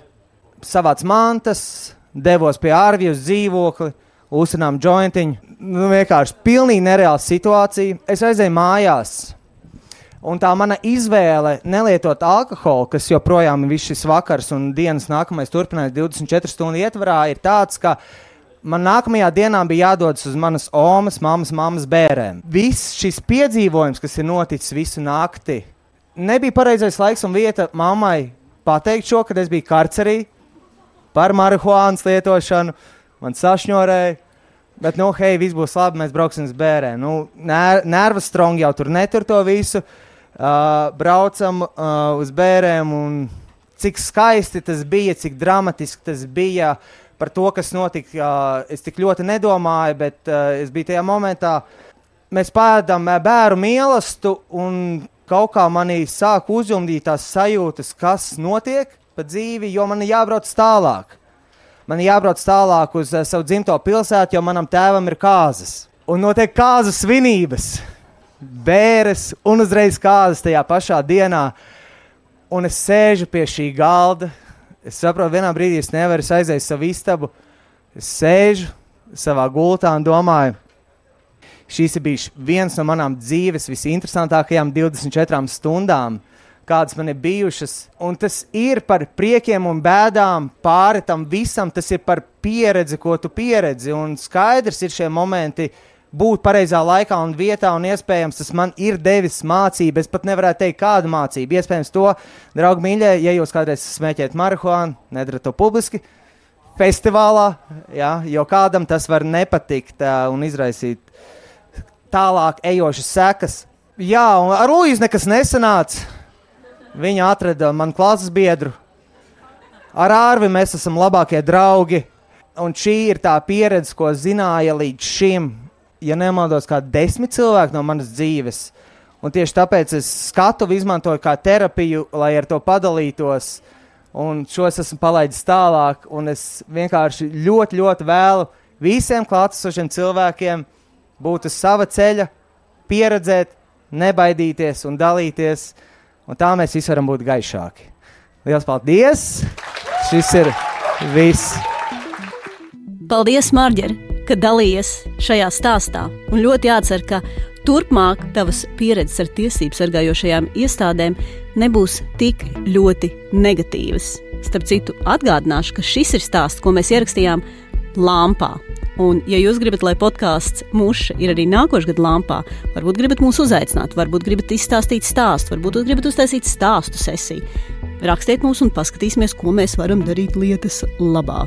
[0.64, 1.62] savāc mantas,
[2.14, 3.92] devos pie ārvijas dzīvokli,
[4.34, 5.54] uzsinām jointiņu.
[5.64, 8.02] Nu, vienkārši pilnīgi nereāla situācija.
[8.10, 9.14] Es aizēju mājās.
[10.24, 15.50] Un tā mana izvēle nelietot alkoholu, kas joprojām ir viss šis vakars un dienas nākamais
[15.52, 17.98] turpinājums 24 stundu ietvarā, ir tāds, ka
[18.64, 22.38] man nākamajā dienā bija jādodas uz manas omas, mammas, mammas bērēm.
[22.48, 25.58] Viss šis piedzīvojums, kas ir noticis visu nakti,
[26.16, 28.30] nebija pareizais laiks un vieta mammai
[28.64, 30.16] pateikt šo, kad es biju karcerī,
[31.12, 32.72] par marihuānas lietošanu,
[33.20, 34.16] man sašņorēja.
[34.80, 36.96] Bet, nu, hei, viss būs labi, mēs brauksim uz bērēm.
[36.98, 39.84] Nu, ner nervas strong jau tur netur to visu.
[39.84, 40.00] Uh,
[40.98, 43.18] braucam uh, uz bērēm, un
[43.78, 46.74] cik skaisti tas bija, cik dramatiski tas bija.
[47.18, 51.60] Par to, kas notika, uh, es tik ļoti nedomāju, bet uh, es biju tajā momentā.
[52.34, 59.22] Mēs pēdām bērnu mīlestību, un kaut kā manī sāk uzjundīt tās sajūtas, kas notiek pa
[59.22, 61.14] dzīvi, jo man ir jābrauc tālāk.
[61.86, 65.84] Man ir jābrauc tālāk uz uh, savu dzimto pilsētu, jo manam tēvam ir kāzas.
[66.10, 67.76] Un notiek kāzu svinības,
[68.44, 71.48] bēres un uzreiz kāzas tajā pašā dienā.
[72.52, 74.30] Un es sēžu pie šī galda.
[74.84, 77.30] Es saprotu, vienā brīdī es nevaru aiziet uz savu istabu.
[77.96, 78.68] Es sēžu
[79.16, 80.54] savā gultā un domāju,
[81.70, 86.20] šīs ir bijušas viens no manām dzīves visinteresantākajām 24 stundām
[86.64, 87.88] kādas man ir bijušas.
[88.00, 91.70] Un tas ir par priekiem un bēdām pāri tam visam.
[91.70, 93.92] Tas ir par pieredzi, ko tu pieredzi.
[93.94, 95.70] Un skaidrs ir šie momenti.
[96.14, 99.98] Būt pareizā laikā un vietā, un iespējams tas man ir devis mācību.
[99.98, 101.56] Es pat nevarētu teikt, kādu mācību.
[101.58, 102.04] Iespējams, to,
[102.54, 105.98] draugi, mīļie, ja jūs kādreiz smēķējat marihuānu, nedara to publiski,
[106.78, 107.48] festivālā,
[107.94, 111.02] jā, jo kādam tas var nepatikt uh, un izraisīt
[112.14, 113.58] tālāk ejošas sekas.
[113.98, 116.06] Jā, un ar Lūiju nekas nesanāca.
[116.94, 118.70] Viņa atrada manu klases biedru.
[119.94, 122.04] Ar Ārvi mēs esam labākie draugi.
[122.58, 125.48] Un šī ir tā pieredze, ko zināja līdz šim,
[126.04, 128.66] ja nemaldos, kā desmit cilvēki no manas dzīves.
[129.24, 133.62] Un tieši tāpēc es skatu izmantoju kā terapiju, lai ar to padalītos.
[134.14, 136.04] Un šos esmu palaidis tālāk.
[136.12, 138.46] Un es vienkārši ļoti, ļoti vēlu
[138.84, 140.66] visiem klātesošiem cilvēkiem
[141.24, 142.28] būt uz sava ceļa,
[142.90, 143.56] pieredzēt,
[143.94, 145.72] nebaidīties un dalīties.
[146.28, 147.90] Un tā mēs visi varam būt gaišāki.
[148.44, 149.28] Lielas paldies!
[150.10, 150.52] Šis ir
[151.14, 151.56] viss!
[153.08, 153.92] Paldies, Marģer,
[154.28, 156.06] ka dalījies šajā stāstā.
[156.32, 157.22] Un ļoti jācer, ka
[157.64, 161.16] turpmāk tavas pieredzes ar tiesību sargājošajām iestādēm
[161.60, 164.14] nebūs tik ļoti negatīvas.
[164.44, 167.44] Starp citu, atgādināšu, ka šis ir stāsts, ko mēs ierakstījām
[167.96, 168.56] Lampā.
[169.00, 172.36] Un, ja jūs gribat, lai podkāsts mūžs ir arī nākošais gada lampā,
[172.76, 177.42] varbūt gribat mūs uzaicināt, varbūt gribat izstāstīt stāstu, varbūt gribat uztaisīt stāstu sesiju.
[178.06, 181.42] Rakstiet mums un paskatīsimies, ko mēs varam darīt lietas labā.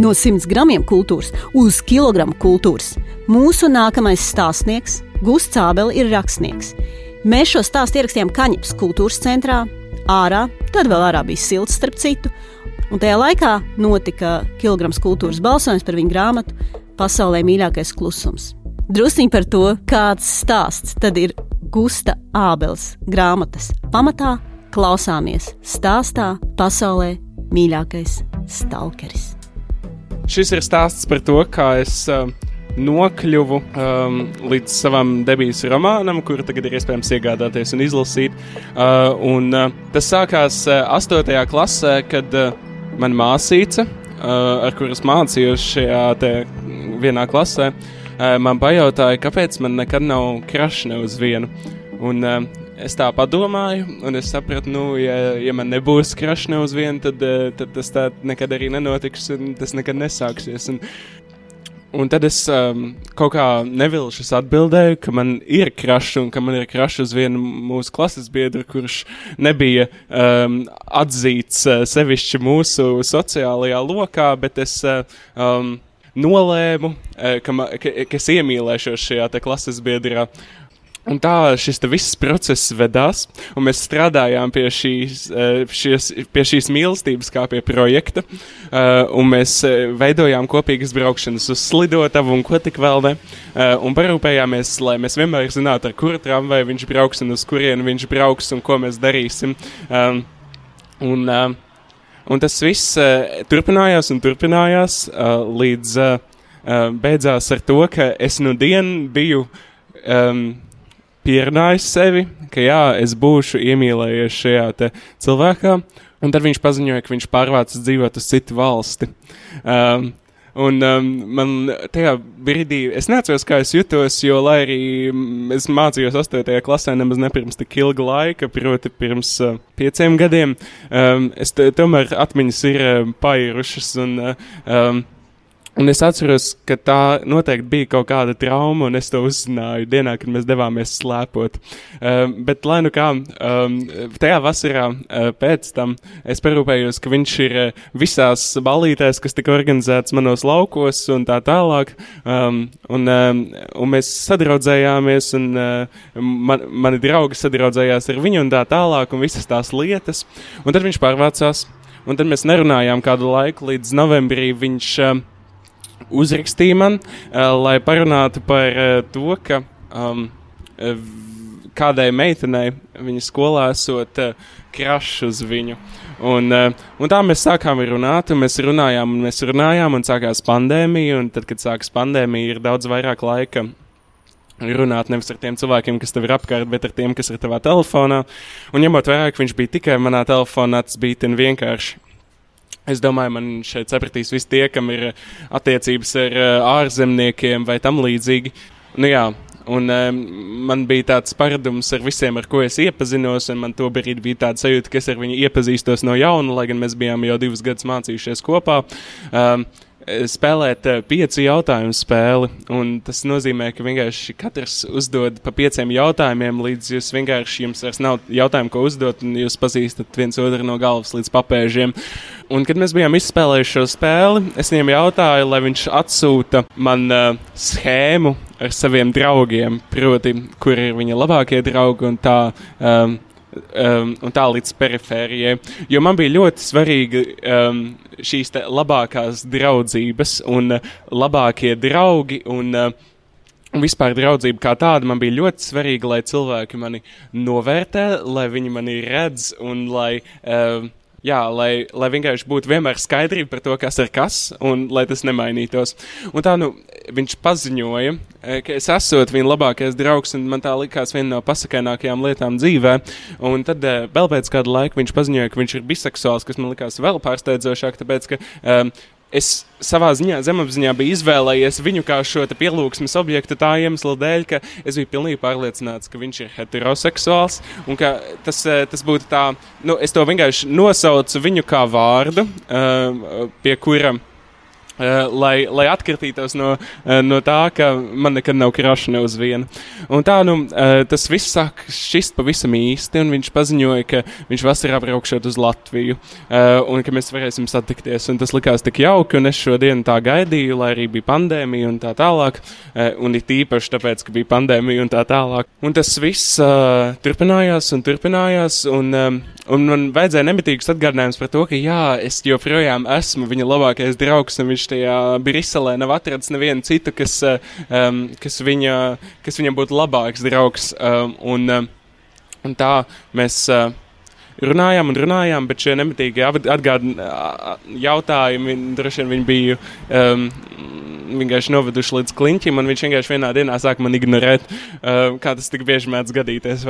[0.00, 2.94] No 100 gramiem kultūras uz kilogramu kultūras.
[3.28, 6.72] Mūsu nākamais stāstnieks, Gusts Cābeli, ir rakstnieks.
[7.28, 9.62] Mēs šo stāstu ierakstījām Kaņepes kultūras centrā,
[10.10, 12.32] ārā, tad vēl ārā bija silts starp citu,
[12.92, 16.56] Un tajā laikā notika kilograms kultūras balsojums par viņu grāmatu
[17.00, 18.50] Pasaulē mīļākais klusums.
[18.92, 21.32] Drusciņi par to, kāds stāsts tad ir
[21.72, 24.36] Gusta Ābels grāmatas pamatā,
[24.76, 27.14] klausāmies stāstā Pasaulē
[27.56, 28.20] mīļākais
[28.60, 29.31] stalkeris.
[30.32, 32.22] Šis ir stāsts par to, kā es uh,
[32.80, 34.14] nokļuvu um,
[34.48, 38.38] līdz savam debijas romānam, kuru tagad ir iespējams iegādāties un izlasīt.
[38.72, 41.34] Uh, un, uh, tas sākās uh, 8.
[41.50, 42.56] klasē, kad uh,
[42.96, 46.00] mana māsīca, uh, ar kuras mācījos šajā
[47.04, 51.52] vienā klasē, uh, man pajautāja, kāpēc man nekad nav krašņa uz vienu.
[52.00, 56.76] Un, uh, es tā padomāju, un es sapratu, nu, ja, ja man nebūs krašņa uz
[56.76, 57.24] vienu, tad,
[57.58, 60.70] tad tas tā nekad arī nenotiks, un tas nekad nesāksies.
[60.72, 60.80] Un,
[61.92, 66.56] Un tad es um, kaut kā nevilšos atbildēju, ka man ir krašs un ka man
[66.56, 69.02] ir krašs uz vienu mūsu klases biedru, kurš
[69.36, 75.04] nebija um, atzīts uh, sevišķi mūsu sociālajā lokā, bet es uh,
[75.36, 75.74] um,
[76.16, 80.30] nolēmu, uh, ka, ma, ka, ka es iemīlēšos šajā klases biedrā.
[81.02, 83.24] Un tā šis viss process vedās,
[83.58, 88.22] un mēs strādājām pie šīs, eh, šies, pie šīs mīlestības, kā pie projekta.
[88.22, 93.16] Eh, un mēs eh, veidojām kopīgas braukšanas uz slidotavu un ko tik vēl ne.
[93.82, 98.06] Un parūpējāmies, lai mēs vienmēr zinātu, ar kuru tramvaju viņš brauks un uz kurienu viņš
[98.08, 99.56] brauks un ko mēs darīsim.
[101.02, 102.96] Un, un tas viss
[103.50, 105.98] turpinājās un turpinājās līdz
[107.02, 109.48] beidzās ar to, ka es nu dienu biju.
[110.06, 110.62] Um,
[111.26, 114.90] pierunājis sevi, ka jā, es būšu iemīlējies šajā
[115.22, 115.76] cilvēkā,
[116.22, 119.10] un tad viņš paziņoja, ka viņš pārvācas dzīvot uz citu valsti.
[119.62, 120.12] Um,
[120.52, 121.52] Un um, man
[121.94, 124.80] tajā brīdī, es neatceros, kā es jutos, jo, lai arī
[125.56, 126.58] es mācījos 8.
[126.66, 130.52] klasē, nemaz ne pirms tik ilga laika, proti, pirms uh, pieciem gadiem,
[130.92, 133.94] um, es tomēr atmiņas ir uh, pairušas.
[134.04, 135.02] Un, uh, um,
[135.72, 140.18] Un es atceros, ka tā noteikti bija kaut kāda trauma, un es to uzzināju dienā,
[140.20, 141.56] kad mēs devāmies slēpot.
[141.96, 143.78] Um, bet, lai nu kā, um,
[144.20, 145.94] tajā vasarā uh, pēc tam
[146.28, 151.40] es parūpējos, ka viņš ir uh, visās balītēs, kas tika organizētas manos laukos un tā
[151.46, 151.96] tālāk.
[152.20, 158.52] Um, un, um, un mēs sadraudzējāmies, un uh, man, mani draugi sadraudzējās ar viņu un
[158.52, 160.26] tā tālāk, un visas tās lietas.
[160.66, 161.64] Un tad viņš pārvācās,
[162.04, 164.52] un tad mēs nerunājām kādu laiku līdz novembrī.
[164.52, 165.28] Viņš, uh,
[166.10, 169.62] uzrakstīja man, uh, lai parunātu par uh, to, ka
[169.92, 170.28] um,
[171.78, 174.18] kādai meitenei viņa skolā esot
[174.72, 175.76] krašs uz viņu.
[176.22, 181.18] Un, un tā mēs sākām runāt, un mēs runājām, un mēs runājām, un sākās pandēmija.
[181.20, 183.66] Un tad, kad sākas pandēmija, ir daudz vairāk laika
[184.62, 187.58] runāt nevis ar tiem cilvēkiem, kas tev ir apkārt, bet ar tiem, kas ir tavā
[187.62, 188.22] telefonā.
[188.72, 191.98] Un ņemot vērā, ka viņš bija tikai manā telefonā, tas bija vienkārši
[192.88, 195.12] Es domāju, man šeit sapratīs visi tie, kam ir
[195.54, 196.38] attiecības ar
[196.80, 198.50] ārzemniekiem vai tam līdzīgi.
[198.98, 199.28] Nu, jā,
[199.66, 200.18] un um,
[200.66, 204.64] man bija tāds paradums ar visiem, ar ko es iepazinos, un man tobrīd bija tāda
[204.64, 207.86] sajūta, ka es ar viņu iepazīstos no jauna, lai gan mēs bijām jau divus gadus
[207.88, 208.82] mācījušies kopā.
[209.30, 209.66] Um,
[210.30, 212.50] spēlēt eh, piecu jautājumu spēli.
[213.06, 218.20] Tas nozīmē, ka vienkārši katrs uzdod pa pieciem jautājumiem, līdz jūs vienkārši jums vairs nav
[218.32, 221.96] jautājumu, ko uzdot, un jūs pazīstat viens otru no galvas līdz papēžiem.
[222.52, 227.38] Un, kad mēs bijām izspēlējuši šo spēli, es viņam jautāju, lai viņš atsūta man uh,
[227.56, 232.38] schēmu ar saviem draugiem, proti, kur ir viņa labākie draugi un tā.
[232.78, 233.20] Um,
[233.52, 235.56] um, un tā līdz perifērijai.
[235.92, 237.84] Jo man bija ļoti svarīgi um,
[238.18, 242.42] šīs labākās draudzības un uh, labākie draugi.
[242.52, 243.10] Un, uh,
[243.72, 247.00] vispār draudzība kā tāda man bija ļoti svarīga, lai cilvēki mani
[247.32, 250.90] novērtē, lai viņi mani redz un lai uh,
[251.26, 255.24] jā, lai, lai vienkārši būtu vienmēr skaidrība par to, kas ir kas, un lai tas
[255.26, 255.96] nemainītos.
[256.32, 256.72] Un tā nu
[257.10, 258.12] viņš paziņoja,
[258.42, 262.58] eh, ka es esmu viņa labākais draugs, un man tā likās viena no pasakainākajām lietām
[262.58, 263.00] dzīvē.
[263.40, 266.72] Un tad eh, vēl pēc kāda laika viņš paziņoja, ka viņš ir biseksuāls, kas man
[266.74, 268.92] likās vēl pārsteidzošāk, tāpēc ka um,
[269.32, 274.60] es savā ziņā zemapziņā biju izvēlējies viņu kā šo pielūgsmes objektu tā iemesla dēļ, ka
[274.84, 277.62] es biju pilnīgi pārliecināts, ka viņš ir heteroseksuāls
[278.44, 278.60] tas,
[278.92, 279.54] tas būtu tā,
[279.88, 282.44] nu, es to vienkārši nosaucu viņu kā vārdu,
[283.64, 284.12] pie kura
[284.98, 289.68] lai, lai atkritītos no, uh, no tā, ka man nekad nav kraša ne uz vienu.
[290.12, 294.66] Un tā, nu, uh, tas viss sāk šķist pavisam īsti, un viņš paziņoja, ka viņš
[294.66, 296.16] vasarā braukšot uz Latviju,
[296.50, 298.28] un ka mēs varēsim satikties.
[298.32, 301.98] Un tas likās tik jauki, un es šodien tā gaidīju, lai arī bija pandēmija un
[302.02, 302.60] tā tālāk,
[302.94, 305.70] un it īpaši tāpēc, ka bija pandēmija un tā tālāk.
[305.84, 306.58] Un tas viss
[307.24, 313.06] turpinājās un turpinājās, un, un man vajadzēja nemitīgus atgādinājumus par to, ka jā, es joprojām
[313.18, 317.38] esmu viņa labākais draugs, un viņš tajā Briselē nav atradzis nevienu citu, kas,
[317.88, 318.98] um, kas, viņa,
[319.46, 320.92] kas viņam būtu labāks draugs.
[320.98, 321.90] Um, un, um,
[322.66, 322.94] un tā
[323.36, 323.64] mēs.
[323.70, 323.92] Uh,
[324.62, 327.16] runājām un runājām, bet šie nemitīgi atgādājumi
[328.02, 330.48] jautājumi droši vien bija um,
[331.38, 335.70] vienkārši noveduši līdz kliņķim, un viņš vienkārši vienā dienā sāk man ignorēt, uh, kā tas
[335.72, 336.84] tik bieži mēdz gadīties.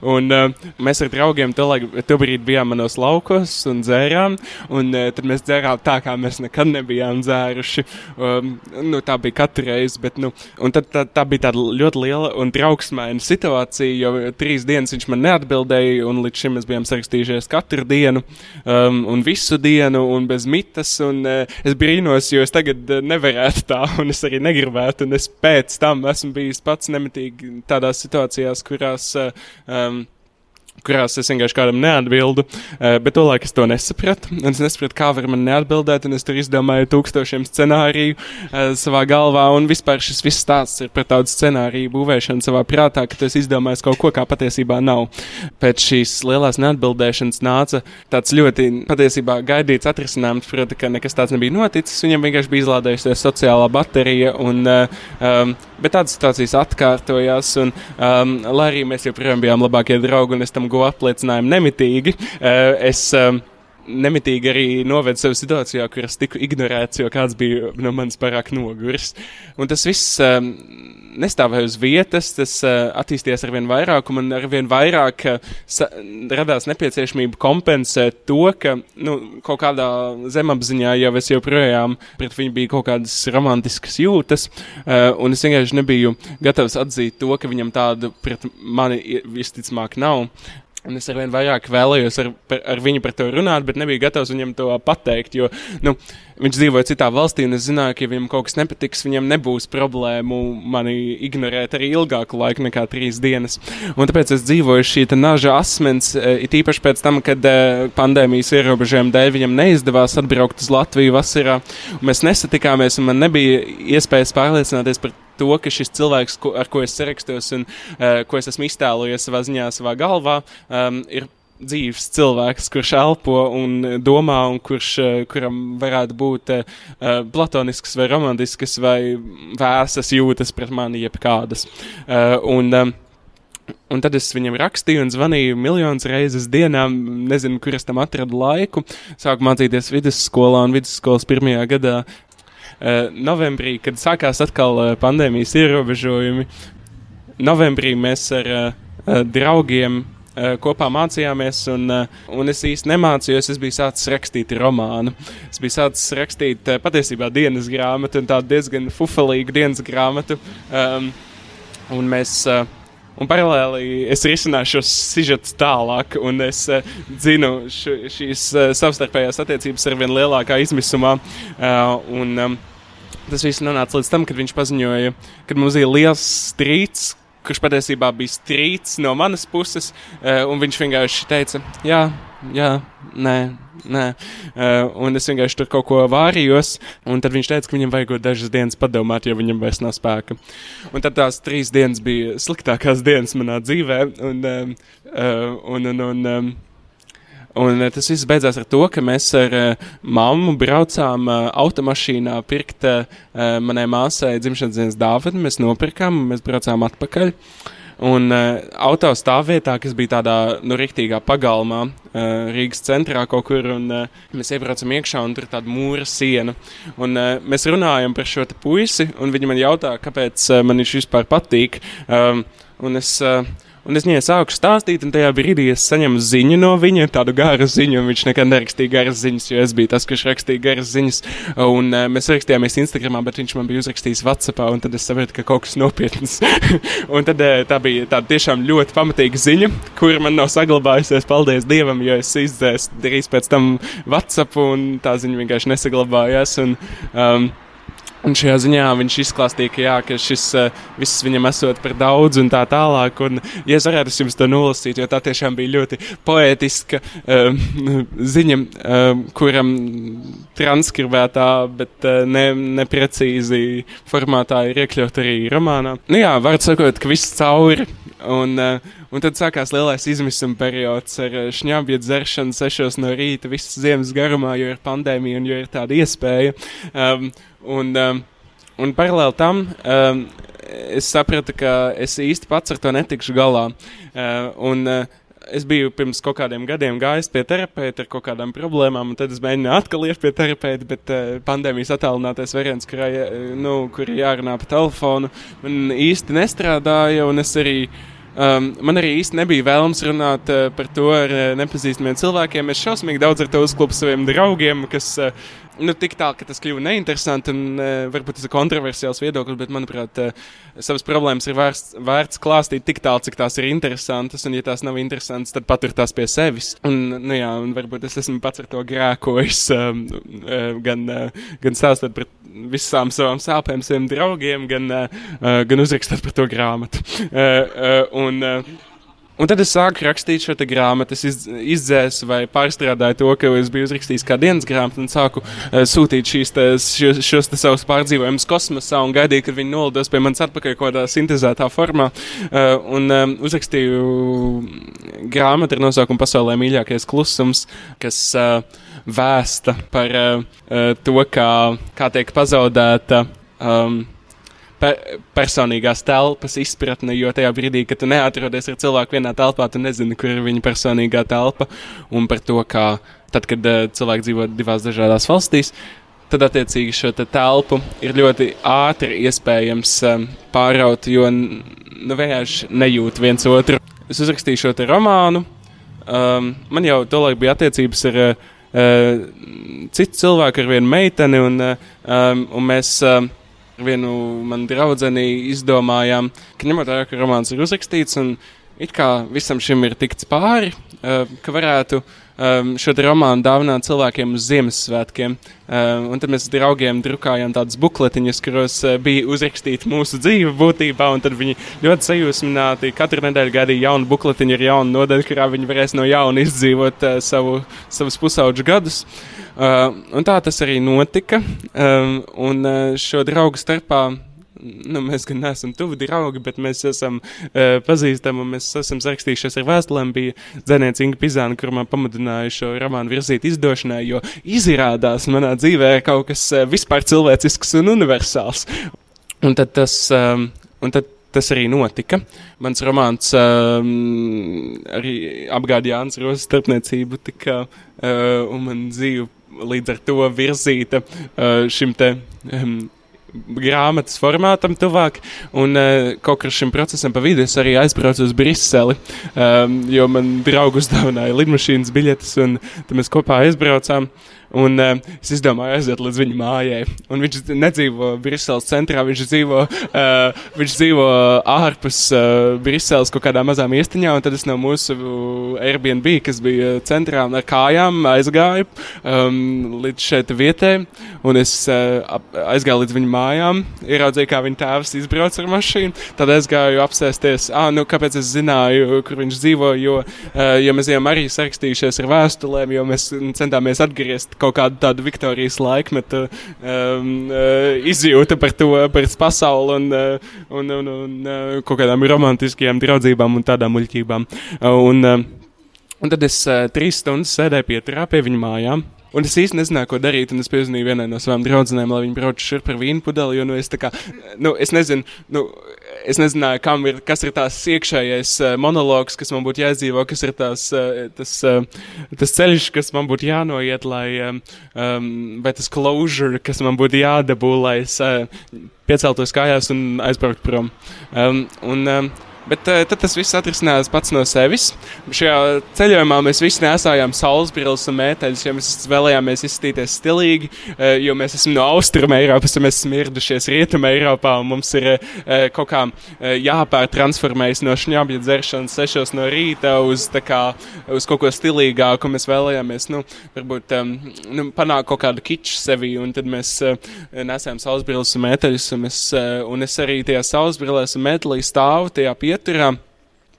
[0.00, 4.36] Un, uh, mēs ar draugiem to, laik, to brīdi bijām manos laukos un dzērām,
[4.68, 7.86] un uh, tad mēs dzērām tā, kā mēs nekad nebijām dzēruši.
[8.16, 8.56] Um,
[8.90, 10.32] nu, tā bija katru reizi, bet nu,
[10.74, 15.24] tad, tā, tā bija tāda ļoti liela un trauksmaina situācija, jo trīs dienas viņš man
[15.26, 18.22] neatbildēja, un līdz šim mēs bijām sarakstījušies katru dienu
[18.64, 23.00] um, un visu dienu un bez mitas, un uh, es brīnos, jo es tagad uh,
[23.02, 25.06] nevarētu tā un es arī negribētu.
[25.06, 29.14] Un es pēc tam esmu bijis pats nemitīgi tādās situācijās, kurās.
[29.16, 29.30] Uh,
[29.66, 30.06] um,
[30.86, 34.34] kurās es vienkārši kādam neatbildu, uh, bet tolaik es to nesapratu.
[34.50, 39.46] Es nesapratu, kā var man neatbildēt, un es tur izdomāju tūkstošiem scenāriju uh, savā galvā,
[39.56, 43.42] un vispār šis viss stāsts ir par tādu scenāriju būvēšanu savā prātā, ka tu esi
[43.44, 45.08] izdomājis kaut ko, kā patiesībā nav.
[45.62, 51.54] Pēc šīs lielās neatbildēšanas nāca tāds ļoti patiesībā gaidīts atrisinājums, proti, ka nekas tāds nebija
[51.54, 57.72] noticis, viņam vienkārši bija izlādējusies sociālā baterija, un, uh, um, bet tādas situācijas atkārtojās, un
[57.72, 62.16] um, lai arī mēs joprojām bijām labākie draugi, un es tam go apliecinājumu nemitīgi.
[62.40, 63.42] Uh, es, um,
[63.90, 68.52] nemitīgi arī novedu sevi situācijā, kur es tiku ignorēts, jo kāds bija no manis pārāk
[68.56, 69.12] noguris.
[69.60, 70.52] Un tas viss um,
[71.20, 75.50] nestāvēja uz vietas, tas uh, attīstījās ar vien vairāk, un man ar vien vairāk uh,
[76.40, 79.88] radās nepieciešamība kompensēt to, ka nu, kaut kādā
[80.32, 85.80] zemapziņā jau es joprojām pret viņu biju kaut kādas romantiskas jūtas, uh, un es vienkārši
[85.80, 90.28] nebiju gatavs atzīt to, ka viņam tādu pret mani visticamāk nav.
[90.88, 94.30] Un es arvien vairāk vēlējos ar, par, ar viņu par to runāt, bet nebiju gatavs
[94.32, 95.36] viņam to pateikt.
[95.36, 95.50] Jo
[95.84, 95.92] nu,
[96.40, 99.68] viņš dzīvoja citā valstī, un es zināju, ka, ja viņam kaut kas nepatiks, viņam nebūs
[99.68, 100.40] problēmu
[100.72, 100.96] mani
[101.28, 103.58] ignorēt arī ilgāku laiku nekā trīs dienas.
[103.92, 108.54] Un tāpēc es dzīvoju šī naža asmens, e, it īpaši pēc tam, kad e, pandēmijas
[108.56, 111.60] ierobežojumu dēļ viņam neizdevās atbraukt uz Latviju vasarā.
[112.00, 113.60] Mēs nesatikāmies, un man nebija
[114.00, 115.26] iespējas pārliecināties par to,
[115.62, 119.44] ka šis cilvēks, ko, ar ko es sarakstos un uh, ko es esmu iztēlojies savā
[119.46, 121.28] ziņā, savā galvā, um, ir
[121.60, 124.94] dzīves cilvēks, kurš elpo un domā, un kurš,
[125.30, 126.80] kuram varētu būt uh,
[127.32, 128.98] platonisks vai romantisks vai
[129.60, 131.68] vēsas jūtas pret mani jebkādas.
[132.06, 132.98] Uh, un, um,
[133.90, 136.88] Un tad es viņam rakstīju un zvanīju miljonus reizes dienā.
[137.30, 138.82] Nezinu, kur es tam atradu laiku.
[139.14, 142.29] Sāku mācīties vidusskolā un vidusskolas pirmajā gadā Eh,
[143.12, 146.46] novembrī, kad sākās atkal eh, pandēmijas ierobežojumi,
[147.40, 148.72] novembrī mēs ar eh,
[149.24, 150.02] draugiem
[150.62, 151.90] kopā mācījāmies, un,
[152.32, 153.48] un es īsti nemācījos.
[153.50, 155.10] Es biju sācis rakstīt romānu.
[155.50, 160.38] Es biju sācis rakstīt patiesībā dienas grāmatu, un tādu diezgan fufelīgu dienas grāmatu.
[160.70, 161.10] Um,
[161.98, 162.62] un mēs uh,
[163.20, 169.42] Un paralēli es risināšu šos sižetus tālāk, un es uh, dzinu š, šīs uh, savstarpējās
[169.42, 171.18] attiecības ar vien lielākā izmisumā.
[171.58, 172.54] Uh, un, um,
[173.32, 175.14] tas viss nonāca līdz tam, kad viņš paziņoja,
[175.48, 177.14] ka mums ir liels strīds,
[177.46, 179.90] kurš patiesībā bija strīds no manas puses,
[180.20, 182.04] uh, un viņš vienkārši teica, jā,
[182.56, 182.76] jā,
[183.14, 183.40] nē.
[183.80, 186.74] Nē, uh, un es vienkārši tur kaut ko vārījos,
[187.08, 190.36] un tad viņš teica, ka viņam vajag dažas dienas padomāt, jo viņam vairs nav spēka.
[190.92, 194.90] Un tad tās trīs dienas bija sliktākās dienas manā dzīvē, un, uh,
[195.64, 196.50] un, un, un um,
[197.58, 202.86] Un tas viss beidzās ar to, ka mēs ar uh, mammu braucām uh, automašīnā pirkt
[202.86, 203.02] uh,
[203.34, 205.42] manai māsai dzimšanas dienas dāvanu.
[205.42, 207.32] Mēs nopirkām, mēs braucām atpakaļ.
[208.06, 213.90] Un uh, autostāvvietā, kas bija tādā nu, rīktīgā pagalmā, uh, Rīgas centrā kaut kur, un
[213.92, 216.54] uh, mēs iebraucam iekšā, un tur ir tāda mūra siena.
[216.96, 220.94] Un, uh, mēs runājam par šo puisi, un viņi man jautā, kāpēc uh, man viņš
[221.02, 221.82] vispār patīk.
[222.06, 222.46] Um,
[222.80, 223.42] un es, uh,
[223.90, 227.66] Un es viņai sāku stāstīt, un tajā brīdī es saņemu ziņu no viņa, tādu garu
[227.66, 231.16] ziņu, viņš nekad nerakstīja garas ziņas, jo es biju tas, kurš rakstīja garas ziņas.
[231.64, 235.34] Un uh, mēs rakstījāmies Instagramā, bet viņš man bija uzrakstījis WhatsAppā, un tad es sapratu,
[235.34, 236.36] ka kaut kas nopietns.
[237.16, 241.66] un tad uh, tā bija tāda tiešām ļoti pamatīga ziņa, kura man nav saglabājusies, paldies
[241.66, 243.72] Dievam, jo es izdzēsu drīz pēc tam
[244.06, 246.54] WhatsApp, un tā ziņa vienkārši nesaglabājās.
[246.62, 246.78] Un,
[247.10, 247.50] um,
[248.26, 252.40] Un šajā ziņā viņš izklāstīja, ka, jā, ka šis uh, viss viņam esot par daudz
[252.42, 253.22] un tā tālāk.
[253.24, 257.62] Un, ja es varētu jums to nolasīt, jo tā tiešām bija ļoti poētiska uh,
[258.34, 259.72] ziņa, uh, kuram
[260.58, 261.48] transkribētā,
[261.80, 262.50] bet uh, ne,
[262.82, 265.96] neprecīzi formātā ir iekļaut arī romānā.
[266.12, 267.88] Nu jā, var sakot, ka viss cauri.
[268.28, 273.78] Un, uh, un tad sākās lielais izmisuma periods ar šņābju dzeršanu sešos no rīta visas
[273.80, 276.56] ziemas garumā, jo ir pandēmija un jo ir tāda iespēja.
[276.92, 277.30] Um,
[277.60, 278.20] Un, um,
[278.80, 280.20] un paralēli tam um,
[280.96, 283.66] es sapratu, ka es īsti pats ar to netikšu galā.
[284.14, 285.19] Uh, un, uh,
[285.56, 289.32] es biju pirms kaut kādiem gadiem gājis pie terapeita ar kaut kādām problēmām, un tad
[289.34, 293.10] es mēģināju atkal iet pie terapeita, bet uh, pandēmijas attālinātais variants, kurā,
[293.58, 295.32] nu, kur jārunā pa telefonu,
[295.64, 297.76] man īsti nestrādāja, un es arī.
[298.40, 302.70] Um, man arī īsti nebija vēlams runāt uh, par to ar uh, nepazīstamiem cilvēkiem.
[302.70, 305.34] Es šausmīgi daudz ar to uzklupu saviem draugiem, kas uh,
[305.78, 309.72] nu, tik tālu, ka tas kļuva neinteresanti un uh, varbūt tas ir kontroversiāls viedoklis, bet,
[309.74, 310.50] manuprāt, uh,
[310.82, 314.84] savas problēmas ir vērts, vērts klāstīt tik tālu, cik tās ir interesantas, un, ja tās
[314.86, 316.74] nav interesantas, tad patur tās pie sevis.
[316.86, 320.04] Un, nu, jā, un varbūt es esmu pats ar to grēkojis, um,
[320.42, 322.28] uh, gan, uh, gan stāstot par
[322.70, 327.04] visām savām sāpēm saviem draugiem, gan, uh, gan uzrakstot par to grāmatu.
[327.30, 328.89] Uh, uh, un, uh,
[329.40, 333.70] Un tad es sāku rakstīt šo grāmatu, es iz, izdzēsu vai pārstrādāju to, ko es
[333.72, 337.86] biju uzrakstījis kā dienas grāmatu, un sāku uh, sūtīt šīs te, šos, šos te savus
[337.88, 342.10] pārdzīvojumus kosmosā un gaidīju, kad viņi nolidos pie manis atpakaļ kaut kādā sintēzētā formā.
[342.50, 344.04] Uh, un um, uzrakstīju
[345.32, 347.64] grāmatu ar nosaukumu Pasaulē mīļākais klusums,
[348.02, 348.60] kas uh,
[349.08, 351.50] vēsta par uh, to, kā,
[351.96, 353.24] kā tiek pazaudēta.
[353.60, 354.02] Um,
[354.80, 354.98] per,
[355.36, 360.18] personīgās telpas izpratne, jo tajā brīdī, kad tu neatrodies ar cilvēku vienā telpā, tu nezini,
[360.18, 361.68] kur ir viņa personīgā telpa,
[362.10, 362.86] un par to, kā
[363.34, 365.74] tad, kad uh, cilvēki dzīvo divās dažādās valstīs,
[366.30, 373.18] tad attiecīgi šo te telpu ir ļoti ātri iespējams um, pāraut, jo nu, vienkārši nejūt
[373.22, 373.80] viens otru.
[374.10, 375.44] Es uzrakstīju šo te romānu.
[376.10, 378.38] Um, man jau tolaik bija attiecības ar uh,
[379.94, 383.26] citu cilvēku, ar vienu meiteni, un, um, un mēs uh,
[383.86, 384.12] vienu
[384.46, 384.96] manu draugu
[385.50, 388.34] izdomājām, ka ņemot vērā, ka romāns ir uzrakstīts un
[388.80, 390.72] it kā visam šim ir tikts pāri,
[391.02, 392.02] uh, ka varētu
[392.40, 395.36] um, šo romānu dāvināt cilvēkiem uz Ziemassvētkiem.
[395.70, 401.10] Uh, un tad mēs draugiem drukājām tādas bukletiņas, kuros uh, bija uzrakstīta mūsu dzīve būtībā,
[401.22, 405.94] tad viņi ļoti sajūsmināti katru nedēļu gaidīja jaunu bukletiņu ar jaunu nodaļu, kurā viņi varēs
[405.98, 407.60] no jauna izdzīvot uh, savu,
[407.92, 409.04] savus pusauģu gadus.
[409.54, 411.42] Uh, un tā tas arī notika.
[411.74, 414.08] Um, un uh, šo draugu starpā
[414.60, 419.60] nu, mēs gan neesam tuvi draugi, bet mēs esam uh, pazīstami un mēs esam sarakstījušies
[419.60, 420.12] ar vēstulēm.
[420.16, 420.36] Bija
[420.66, 426.04] dzēniece Inga Pizāna, kur man pamudināja šo romānu virzīt izdošanai, jo izrādās manā dzīvē ir
[426.06, 428.66] kaut kas uh, vispār cilvēcisks un universāls.
[429.46, 430.50] Un tad tas, um,
[430.84, 432.20] un tad tas arī notika.
[432.62, 433.90] Mans romāns um,
[434.98, 435.14] arī
[435.54, 439.28] apgādāja Jānis Rozes starpniecību, tika, uh, un man dzīve
[439.70, 442.14] līdz ar to virzīta uh, šim te.
[442.52, 442.80] Um,
[443.60, 445.20] grāmatas formātam tuvāk,
[445.52, 448.98] un uh, kaut kā šim procesam pa vidu es arī aizbraucu uz Briseli,
[449.34, 454.10] um, jo man draugus dāvināja lidmašīnas biļetes, un tad mēs kopā aizbraucām.
[454.10, 456.80] Uh, Un uh, es izdomāju aiziet līdz viņa mājai.
[457.12, 461.06] Un viņš nedzīvo Briseles centrā, viņš dzīvo, uh, viņš dzīvo
[461.46, 464.16] ārpus uh, Briseles kaut kādā mazā miestiņā.
[464.24, 464.96] Tad es no mūsu
[465.62, 468.66] Airbnb, kas bija centrā, ar kājām aizgāju
[469.04, 470.72] um, līdz šeit vietai.
[471.22, 472.18] Un es uh,
[472.50, 475.94] aizgāju līdz viņa mājām, ieraudzīju, kā viņa tēvs izbrauc ar mašīnu.
[476.18, 479.72] Tad es gāju apsēsties, ah, nu, kāpēc es zināju, kur viņš dzīvo.
[479.78, 484.78] Jo, uh, jo mēs bijām arī sarakstījušies ar vēstulēm, jo mēs centāmies atgriezties kaut kādu
[484.82, 491.18] tādu Viktorijas laikmetu um, uh, izjūta par to, par pasauli un, uh, un, un, un
[491.26, 494.26] uh, kaut kādām romantiskajām draudzībām un tādām muļķībām.
[494.70, 495.04] Un,
[496.00, 496.42] un tad es
[496.74, 498.88] trīs stundas sēdēju pie viņa mājām.
[499.10, 500.30] Un es īsti nezināju, ko darīt.
[500.38, 503.40] Es piezvanīju vienai no savām draudzenēm, lai viņa brauc šurp par vīnu pudeli.
[503.40, 503.90] Jo, nu, es, kā,
[504.38, 505.02] nu, es nezinu,
[505.34, 505.48] nu,
[506.08, 510.32] es nezināju, ir, kas ir tās iekšējais uh, monologs, kas man būtu jāizdzīvo, kas ir
[510.36, 511.64] tās, uh, tas, uh,
[512.20, 514.40] tas ceļš, kas man būtu jānoiet, lai, um,
[515.44, 517.98] vai tas closure, kas man būtu jādabū, lai es
[518.90, 520.70] pieceltos kājās un aizbrauktu prom.
[521.14, 522.10] Um, un, um,
[522.50, 524.72] Bet uh, tad tas viss atrisinājās pats no sevis.
[525.14, 530.96] Šajā ceļojumā mēs visi nesājām saules brilles un mēteļus, jo mēs vēlējāmies izskatīties stilīgi, uh,
[530.98, 534.88] jo mēs esam no Austrum Eiropas, un mēs esam ieradušies Rietum Eiropā, un mums ir
[534.96, 535.84] uh, kaut kā
[536.18, 540.40] jāpārtransformējas no šņabja dzeršanas sešos no rīta uz, kā,
[540.90, 542.10] uz kaut ko stilīgāku.
[542.10, 543.04] Mēs vēlējāmies, nu,
[543.38, 543.94] varbūt um,
[544.26, 546.74] nu, panākt kaut kādu kiču sevi, un tad mēs uh,
[547.14, 549.00] nesājām saules brilles un mēteļus, un, mēs,
[549.46, 552.72] un es arī tajā saules brillēs un mētelī stāvu tajā pietā ieturā.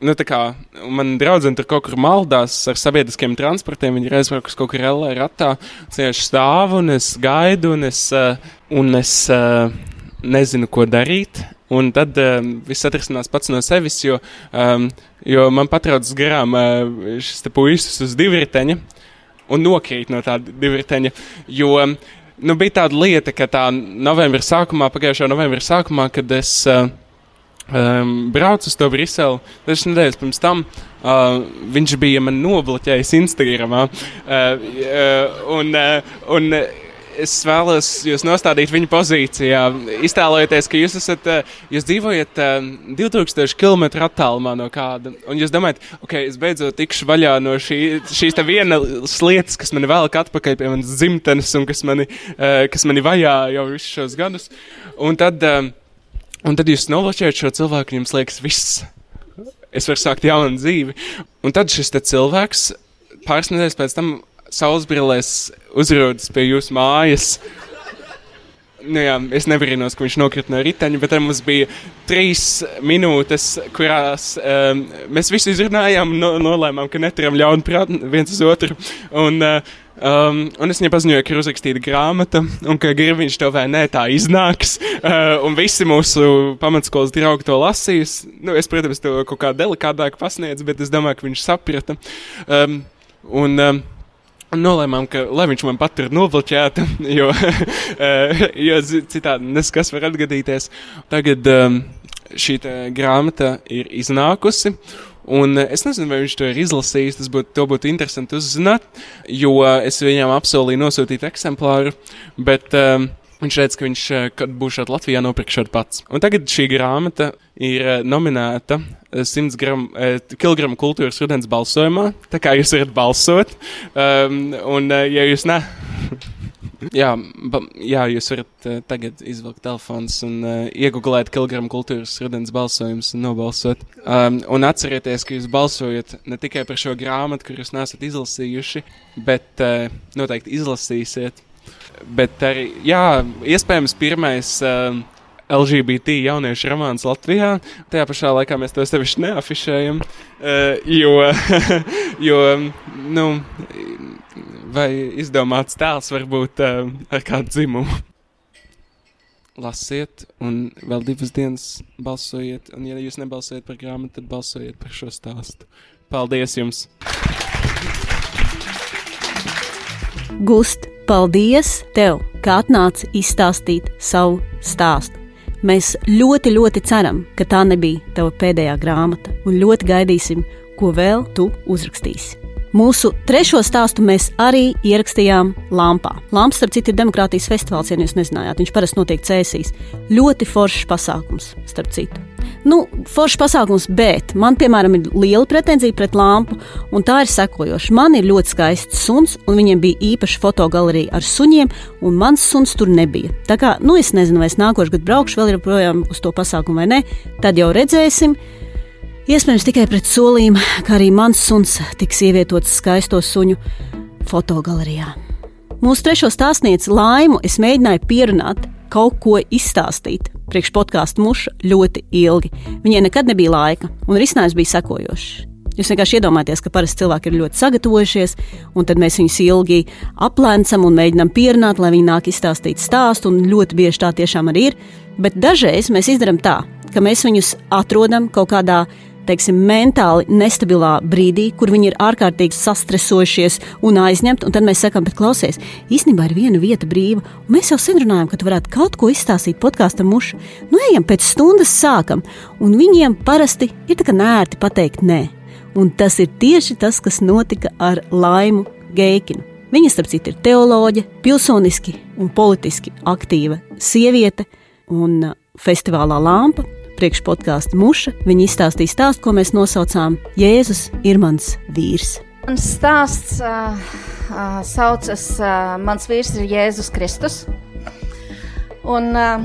[0.01, 0.55] Nu, kā,
[0.89, 3.93] man draudzene tur kaut kur maldās ar sabiedriskiem transportiem.
[3.97, 5.51] Viņa ir aizbraukusi kaut kur LR ratā.
[5.93, 8.33] Vienkārši stāvu un es gaidu, un es, uh,
[8.73, 9.69] un es uh,
[10.25, 11.43] nezinu, ko darīt.
[11.71, 14.17] Un tad um, viss atrisinās pats no sevis, jo,
[14.51, 14.89] um,
[15.23, 18.79] jo man patrauc garām uh, šis puisis uz divriteņa
[19.51, 21.13] un nokrīt no tā divriteņa.
[21.61, 21.93] Jo um,
[22.41, 26.57] nu, bija tāda lieta, ka tā novembra sākumā, pagājušā novembra sākumā, kad es.
[26.65, 26.89] Uh,
[27.71, 29.41] um, braucu uz to Briseli.
[29.67, 31.41] Dažas nedēļas pirms tam uh,
[31.73, 33.75] viņš bija man nobloķējis Instagram.
[33.81, 36.55] Uh, uh, un, uh, un,
[37.21, 39.61] es vēlos jūs nostādīt viņa pozīcijā.
[40.07, 41.27] Iztēlojieties, ka jūs, esat,
[41.73, 42.39] jūs dzīvojat
[42.97, 47.81] 2000 km attālumā no kāda, un jūs domājat, ok, es beidzot tikšu vaļā no šī,
[48.07, 52.07] šīs vienas lietas, kas man velk atpakaļ pie manas dzimtenes un kas mani,
[52.71, 54.49] kas mani vajā jau visus šos gadus.
[55.01, 55.43] Un tad
[56.47, 58.81] Un tad jūs novlačējat šo cilvēku, un jums liekas, viss,
[59.71, 60.95] es varu sākt jaunu dzīvi.
[61.45, 62.71] Un tad šis cilvēks
[63.27, 64.13] pāris nedēļas pēc tam
[64.51, 67.35] saulesbrillēs uzrodas pie jūsu mājas.
[68.81, 71.67] Nu jā, es nebrīnos, ka viņš nokrita no riteņa, bet mums bija
[72.09, 78.41] trīs minūtes, kurās um, mēs visi izrunājām, no, nolēmām, ka neturam ļaunu prātu viens uz
[78.47, 78.77] otru.
[79.11, 83.35] Un, uh, Um, un es viņai paziņoju, ka ir uzrakstīta grāmata, un ka grib viņš
[83.37, 84.79] to vai nē, tā iznāks.
[84.97, 88.15] Uh, un visi mūsu pamatskolas draugi to lasīs.
[88.41, 91.97] Nu, es, protams, to kaut kā delikātāk pasniedzu, bet es domāju, ka viņš saprata.
[92.47, 92.79] Um,
[93.29, 93.83] un, um,
[94.51, 96.83] Nolēmām, ka lai viņš man patur nobloķētu,
[97.19, 100.67] jo, uh, jo citādi neskas var atgadīties.
[101.11, 101.79] Tagad um,
[102.35, 102.59] šī
[102.95, 104.75] grāmata ir iznākusi.
[105.31, 107.19] Un eh, es nezinu, vai viņš to ir izlasījis.
[107.19, 108.85] Tas būtu būt interesanti uzzināt,
[109.29, 111.93] jo eh, es viņam apsolīju nosūtīt eksemplāru.
[112.37, 113.09] Bet um,
[113.41, 114.03] viņš teica, ka viņš,
[114.39, 116.03] kad būs šeit Latvijā, nopirkšot pats.
[116.11, 117.31] Un tagad šī grāmata
[117.61, 118.79] ir nominēta
[119.11, 119.57] 100
[120.39, 122.11] kg kultūras rudens balsojumā.
[122.31, 123.55] Tā kā jūs varat balsot,
[123.95, 124.43] um,
[124.77, 125.61] un ja jūs ne.
[126.95, 127.11] jā,
[127.51, 133.13] ba, jā, jūs varat uh, tagad izvilkt telefons un uh, iegūlēt kilogramu kultūras rudens balsojumus
[133.17, 133.83] un nobalsot.
[134.01, 138.83] Um, un atcerieties, ka jūs balsojat ne tikai par šo grāmatu, kur jūs nesat izlasījuši,
[139.27, 141.43] bet uh, noteikti izlasīsiet.
[142.07, 144.59] Bet arī, jā, iespējams, pirmais.
[144.65, 145.01] Uh,
[145.51, 147.57] LGBT jauniešu romāns Latvijā.
[147.91, 151.11] Tajā pašā laikā mēs to sevišķi neafišējam, uh, jo,
[152.29, 152.39] jo
[153.11, 153.25] nu,
[154.71, 154.87] vai
[155.19, 157.99] izdomāts tēls var būt uh, ar kādu dzimumu.
[159.61, 161.65] Lasiet, un vēl divas dienas
[162.01, 165.67] balsojiet, un ja jūs nebalsojat par grāmatu, tad balsojiet par šo stāstu.
[166.11, 166.85] Paldies jums!
[170.47, 175.19] Gust, paldies tev, ka atnāci izstāstīt savu stāstu.
[175.67, 180.45] Mēs ļoti, ļoti ceram, ka tā nebija tava pēdējā grāmata, un ļoti gaidīsim,
[180.79, 182.40] ko vēl tu uzrakstīsi.
[182.71, 186.13] Mūsu trešo stāstu mēs arī ierakstījām Lampā.
[186.31, 188.61] Lamps, starp citu, ir demokrātijas festivāls, ja jūs nezinājāt.
[188.61, 189.73] Viņš parasti notiek cēsīs.
[190.07, 192.21] Ļoti foršs pasākums, starp citu.
[192.63, 196.55] Nu, foršs pasākums, bet man, piemēram, ir liela pretenzija pret lampu,
[196.95, 197.91] un tā ir sekojoša.
[197.97, 201.73] Man ir ļoti skaists suns, un viņiem bija īpaša fotogalerija ar suņiem,
[202.07, 203.33] un mans suns tur nebija.
[203.49, 206.85] Tā kā, nu, es nezinu, vai es nākošais gads braukšu vēl joprojām uz to pasākumu
[206.85, 207.03] vai nē,
[207.43, 208.37] tad jau redzēsim.
[209.29, 213.53] Iespējams, tikai pret solīm, ka arī mans suns tiks ievietots skaisto suņu
[214.25, 215.11] fotogalerijā.
[215.85, 220.31] Mūsu trešo stāstnieci Laimu es mēģināju pierunāt, kaut ko izstāstīt.
[220.49, 222.49] Priekš podkāstu muša ļoti ilgi.
[222.81, 225.27] Viņai nekad nebija laika, un risinājums bija sekojošs.
[225.77, 228.35] Jūs vienkārši iedomājaties, ka parasti cilvēki ir ļoti sagatavojušies,
[228.73, 229.79] un tad mēs viņus ilgi
[230.17, 234.71] aplēcam un mēģinām pierunāt, lai viņi nāk izstāstīt stāstu, un ļoti bieži tā tiešām arī
[234.71, 234.81] ir.
[235.21, 236.57] Bet dažreiz mēs izdarām tā,
[236.91, 242.57] ka mēs viņus atrodam kaut kādā veidā teiksim, mentāli nestabilā brīdī, kur viņi ir ārkārtīgi
[242.57, 245.59] sastresojušies un aizņemti, un tad mēs sakām, bet klausies,
[245.91, 249.61] īstenībā ir viena vieta brīva, mēs jau sen runājam, ka tu varētu kaut ko izstāstīt
[249.63, 250.39] podkāstam mušu.
[250.71, 252.25] Nu, ejam, pēc stundas sākam,
[252.59, 255.23] un viņiem parasti ir tā kā nērti pateikt nē.
[255.79, 258.65] Un tas ir tieši tas, kas notika ar Laimu
[258.95, 259.45] Geikinu.
[259.71, 264.43] Viņa, starp citu, ir teoloģe, pilsoniski un politiski aktīva sieviete,
[264.91, 266.65] un festivālā Lampa
[267.01, 272.19] priekšpodkāstu muša, viņa izstāstīja stāstu, ko mēs nosaucām Jēzus ir mans vīrs.
[272.45, 273.77] Mans stāsts uh,
[274.31, 277.43] uh, saucas uh, Mans vīrs ir Jēzus Kristus.
[278.81, 279.43] Un uh,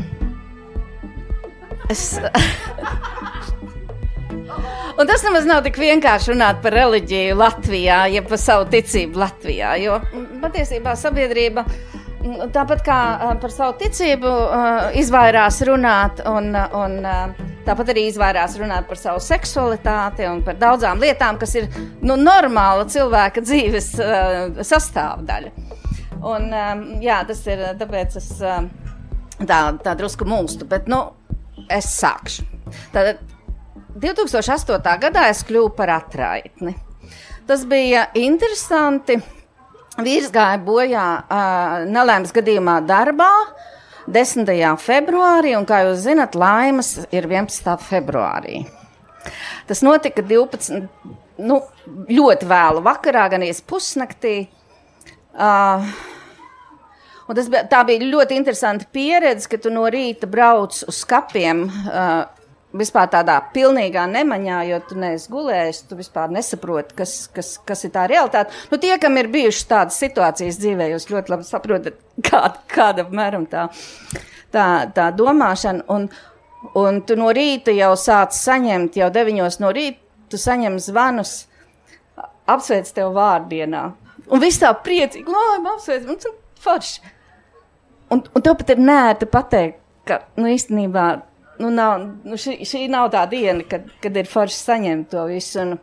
[1.93, 2.17] es.
[4.97, 9.75] Un tas nemaz nav tik vienkārši runāt par reliģiju Latvijā, ja par savu ticību Latvijā.
[9.83, 9.99] Jo
[10.41, 11.67] patiesībā sabiedrība
[12.55, 12.99] tāpat kā
[13.41, 14.33] par savu ticību
[15.01, 16.97] izvairās runāt, un, un
[17.67, 21.69] tāpat arī izvairās runāt par savu seksualitāti un par daudzām lietām, kas ir
[22.03, 23.93] nu, normāla cilvēka dzīves
[24.67, 25.55] sastāvdaļa.
[26.27, 26.51] Un,
[27.05, 31.03] jā, tas ir tāpēc es tā, tā drusku mūstu, bet nu,
[31.73, 32.47] es sākšu.
[32.95, 33.21] Tad
[33.97, 34.99] 2008.
[35.07, 36.75] gadā es kļuvu par atraitni.
[37.47, 39.21] Tas bija interesanti.
[39.97, 43.31] Vīrs gāja bojā uh, nelēmas gadījumā darbā
[44.13, 44.51] 10.
[44.83, 47.73] februārī, un, kā jūs zinat, laimas ir 11.
[47.83, 48.67] februārī.
[49.67, 50.85] Tas notika 12.
[51.37, 51.61] Nu,
[52.09, 54.47] ļoti vēlu vakarā, gan ies pusnaktī.
[55.37, 55.89] Uh,
[57.27, 62.21] Un tas bija, bija ļoti interesanta pieredze, ka tu no rīta brauc uz skapiem uh,
[62.79, 67.93] vispār tādā pilnīgā nemaņā, jo tu neesi gulējis, tu vispār nesaproti, kas, kas, kas ir
[67.95, 68.55] tā realitāte.
[68.71, 73.47] Nu, tie, kam ir bijušas tādas situācijas dzīvē, jūs ļoti labi saprotat, kā, kāda apmēram
[73.51, 73.67] tā,
[74.55, 74.67] tā,
[74.97, 75.87] tā domāšana.
[75.93, 76.09] Un,
[76.79, 80.03] un tu no rīta jau sāc saņemt, jau deviņos no rīta,
[80.33, 81.39] tu saņem zvanus,
[82.51, 83.89] apsveic tev vārdienā.
[84.27, 87.01] Un viss tā priecīgi, labi, apsveic, un forši.
[88.11, 91.07] un, un tev pat ir nērti pateikt, ka nu, īstenībā
[91.63, 95.63] nu, nav, nu, šī, šī nav tā diena, kad, kad ir forši saņemt to visu.
[95.63, 95.77] Un,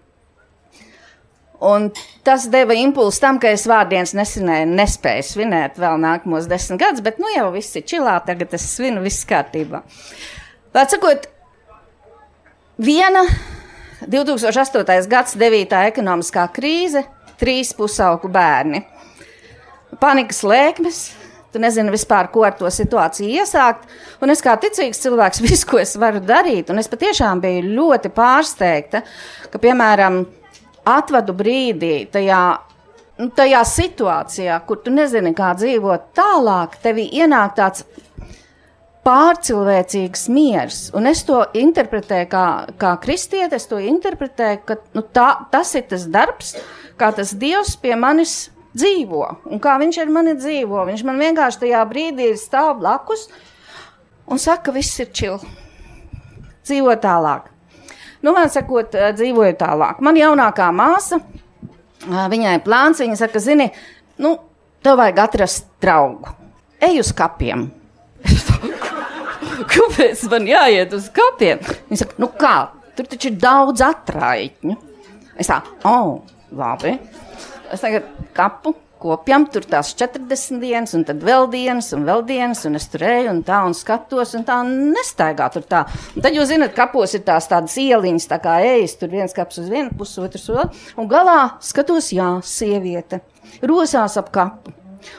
[1.63, 1.88] un
[2.26, 7.21] tas deva impulsu tam, ka es vārdienas nesinēju, nespēju svinēt vēl nākamos desmit gadus, bet
[7.21, 9.84] nu jau viss ir čilā, tagad es svinu, viss kārtībā.
[10.74, 11.28] Vārdsakot,
[12.82, 13.26] viena
[14.09, 15.07] 2008.
[15.09, 15.76] gads, 9.
[15.93, 17.05] ekonomiskā krīze,
[17.39, 18.84] trīs pusauku bērni.
[20.01, 21.03] Panikas lēkmes,
[21.54, 23.86] Tu nezini vispār, ko ar to situāciju iesākt.
[24.26, 28.14] Un es kā ticīgs cilvēks, visu, ko es varu darīt, un es patiešām biju ļoti
[28.14, 29.04] pārsteigta,
[29.54, 30.24] ka, piemēram,
[30.89, 32.43] atvadu brīdī tajā.
[33.14, 37.84] Nu, tajā situācijā, kur tu nezini, kā dzīvot tālāk, tevī ienāk tāds
[39.06, 40.80] pārcilvēcīgs miers.
[40.97, 42.45] Un es to interpretēju kā,
[42.80, 46.56] kā kristieti, es to interpretēju, ka nu, tā, tas ir tas darbs,
[46.99, 48.47] kā tas Dievs pie manis
[48.78, 49.24] dzīvo.
[49.51, 53.28] Un kā viņš ar mani dzīvo, viņš man vienkārši tajā brīdī stāv blakus
[54.28, 55.39] un saka, ka viss ir čil.
[56.63, 57.49] Dzīvo tālāk.
[58.24, 59.99] Nu, man sakot, eh, dzīvoju tālāk.
[59.99, 63.71] Man jaunākā māsa, eh, viņai plāns, viņa saka, zini,
[64.17, 64.38] nu,
[64.82, 66.32] tev vajag atrast draugu.
[66.80, 67.71] Ej uz kapiem.
[69.74, 71.59] Kāpēc man jāiet uz kapiem?
[71.89, 74.78] Viņa saka, nu kā, tur taču ir daudz atraitņu.
[75.39, 76.21] Es tā, oh,
[76.51, 76.97] labi.
[77.74, 78.05] Es tagad
[78.38, 82.86] kapu kopjam, tur tās 40 dienas, un tad vēl dienas, un vēl dienas, un es
[82.91, 85.84] tur eju, un tā, un skatos, un tā nestaigā tur tā.
[86.13, 89.59] Un tad jūs zināt, kapos ir tās tādas ieliņas, tā kā ejas, tur viens kaps
[89.63, 90.69] uz vienu pusi, otrs vēl,
[91.01, 93.24] un galā skatos, jā, sieviete,
[93.65, 94.76] rosās ap kapu.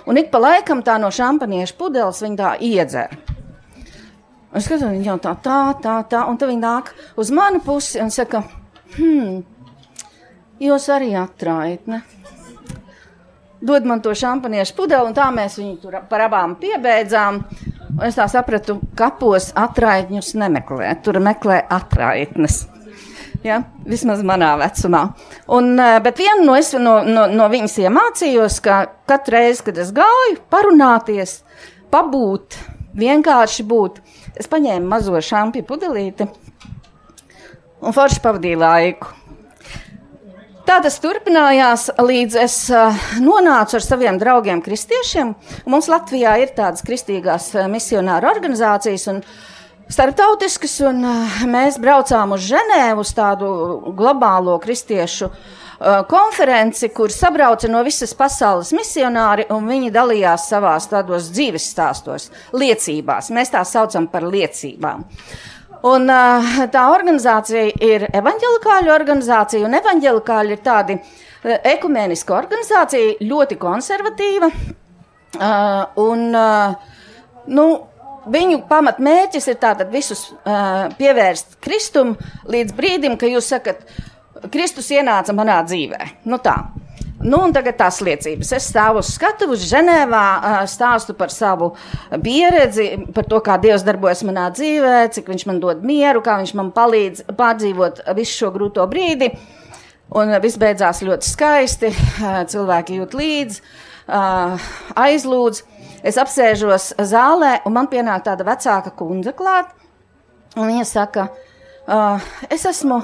[0.08, 3.18] Un ik pa laikam tā no šampaniešu pudeles viņa tā iedzer.
[4.54, 7.60] Un es skatos, viņa jau tā, tā, tā, tā, un tad viņa nāk uz manu
[7.66, 8.46] pusi un saka,
[8.96, 9.42] hmm,
[10.62, 12.04] jūs arī atrājat, ne?
[13.64, 17.40] Dod man to šampaniešu pudeli, un tā mēs viņu tur par abām piebeidzām.
[17.94, 22.64] Un es tā sapratu, ka kapos atraitņus nemeklē, tur meklē atraitnes.
[23.44, 25.02] Ja, vismaz manā vecumā.
[25.52, 29.78] Un, eh, bet vienu no, es, no, no, no viņas iemācījos, ka katru reizi, kad
[29.78, 31.42] es gāju, parunāties,
[31.92, 32.56] pabūt,
[32.96, 34.00] vienkārši būt.
[34.40, 36.26] Es paņēmu mazo šampiju pudelīti
[37.84, 39.12] un forši pavadīju laiku.
[40.64, 42.54] Tā tas turpinājās, līdz es
[43.20, 45.34] nonācu ar saviem draugiem, kristiešiem.
[45.68, 49.04] Mums Latvijā ir tādas kristīgās misionāru organizācijas.
[49.92, 51.04] Startautiskas, un
[51.52, 53.52] mēs braucām uz Ženēvu, uz tādu
[53.92, 55.28] globālo kristiešu
[56.08, 63.28] konferenci, kur sabrauca no visas pasaules misionāri, un viņi dalījās savās tādos dzīves stāstos, liecībās.
[63.36, 65.04] Mēs tā saucam par liecībām.
[65.04, 65.53] Uh,
[65.84, 73.58] Un, uh, tā organizācija ir evanģelikāļu organizācija, un evanģelikāļi ir tādi uh, ekumēniska organizācija, ļoti
[73.60, 74.48] konservatīva.
[75.34, 77.02] Uh, un, uh,
[77.52, 77.66] nu,
[78.24, 82.14] Viņu pamatmērķis ir tātad visus uh, pievērst Kristum
[82.48, 83.82] līdz brīdim, kad jūs sakat,
[84.52, 85.98] Kristus ienāca manā dzīvē.
[86.32, 86.54] Nu tā.
[87.24, 88.50] Nu, un tagad tās liecības.
[88.52, 90.24] Es stāvu uz skatuves Ženēvā,
[90.68, 91.70] stāstu par savu
[92.20, 96.52] pieredzi, par to, kā Dievs darbojas manā dzīvē, cik viņš man dod mieru, kā viņš
[96.60, 99.30] man palīdz pārdzīvot visu šo grūto brīdi.
[100.14, 101.94] Un viss beidzās ļoti skaisti.
[102.52, 103.64] Cilvēki jūt līdzi,
[105.06, 105.64] aizlūdz.
[106.04, 109.72] Es apsēžos zālē, un man pienāk tāda vecāka kundze klāt.
[110.60, 111.30] Viņa saka,
[112.52, 113.00] es esmu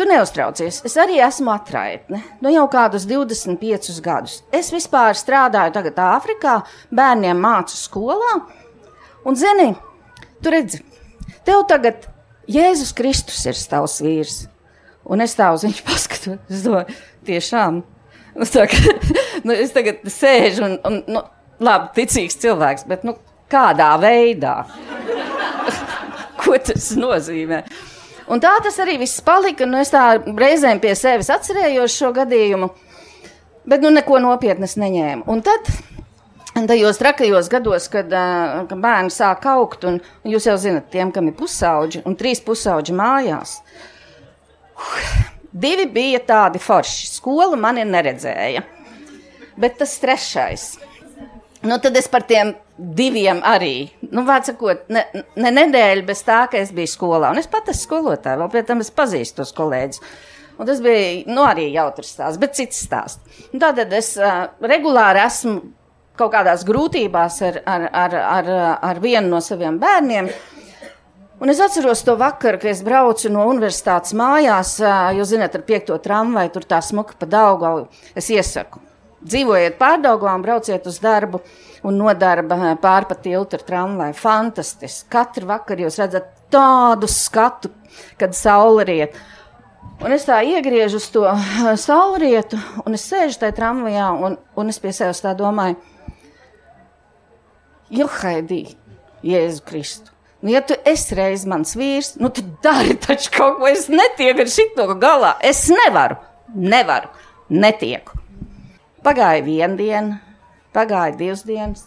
[0.00, 2.22] Tu neuztraucies, es arī esmu atraitne.
[2.40, 4.38] Nu jau kādus 25 gadus.
[4.48, 6.54] Es vispār strādāju tagad Āfrikā,
[6.88, 8.30] bērniem mācu skolā.
[9.28, 9.74] Un, zini,
[10.40, 10.80] tu redzi,
[11.44, 12.08] tev tagad
[12.48, 14.38] Jēzus Kristus ir tavs vīrs.
[15.04, 16.96] Un es tā uz viņu paskatu, es domāju,
[17.28, 17.84] tiešām.
[18.40, 18.70] Nu, tā,
[19.44, 21.26] nu, es tagad sēžu un, un nu,
[21.60, 23.18] labi, ticīgs cilvēks, bet nu,
[23.52, 24.62] kādā veidā?
[26.40, 27.66] Ko tas nozīmē?
[28.30, 29.66] Un tā tas arī viss palika.
[29.66, 32.70] Nu, es tā reizēm pie sevis atcerējos šo gadījumu,
[33.68, 35.26] bet nu, neko nopietnas neņēmu.
[35.30, 35.70] Un tad
[36.66, 38.10] Tajos trakajos gados, kad,
[38.68, 42.94] kad bērni sāk augt, un, jūs jau zinat, tiem, kam ir pusauģi un trīs pusauģi
[42.98, 43.60] mājās,
[45.64, 47.06] divi bija tādi forši.
[47.14, 48.64] Skola mani neredzēja.
[49.60, 50.66] Bet tas trešais,
[51.62, 53.90] nu tad es par tiem diviem arī.
[54.10, 55.04] Nu, sakot, ne,
[55.36, 57.32] ne nedēļa bez tā, ka es biju skolā.
[57.32, 60.02] Un es pat esmu skolotāja, vēl pie tam es pazīstu tos kolēģus.
[60.60, 63.44] Un tas bija nu, arī jautrs stāsts, bet cits stāsts.
[63.52, 65.60] Un tātad es uh, regulāri esmu
[66.20, 68.50] kaut kādās grūtībās ar, ar, ar, ar,
[68.90, 70.28] ar vienu no saviem bērniem.
[71.40, 75.64] Un es atceros to vakaru, kad es braucu no universitātes mājās, uh, jūs zināt, ar
[75.64, 77.88] piekto tramvaju, tur tā smuka pa Daugavu.
[78.12, 78.84] Es iesaku,
[79.20, 81.42] Dzīvojiet pārdaugā un brauciet uz darbu
[81.86, 84.16] un nodarba pārpa tiltu ar tramvaju.
[84.18, 85.08] Fantastiski.
[85.12, 87.70] Katru vakaru jūs redzat tādu skatu,
[88.20, 89.16] kad saule riet.
[90.00, 91.26] Un es tā iegriežu uz to
[91.80, 95.76] saulrietu, un es sēžu tajā tramvajā, un, un es pie sevis tā domāju,
[97.90, 98.62] Johaidī,
[99.26, 100.14] Jēzu Kristu.
[100.40, 103.68] Nu, ja tu esi reiz mans vīrs, nu tad dari taču kaut ko.
[103.68, 105.34] Es netieku ar šito galā.
[105.44, 106.16] Es nevaru,
[106.54, 107.10] nevaru,
[107.52, 108.16] netieku.
[109.04, 110.20] Pagāja viena diena,
[110.76, 111.86] pagāja divas dienas,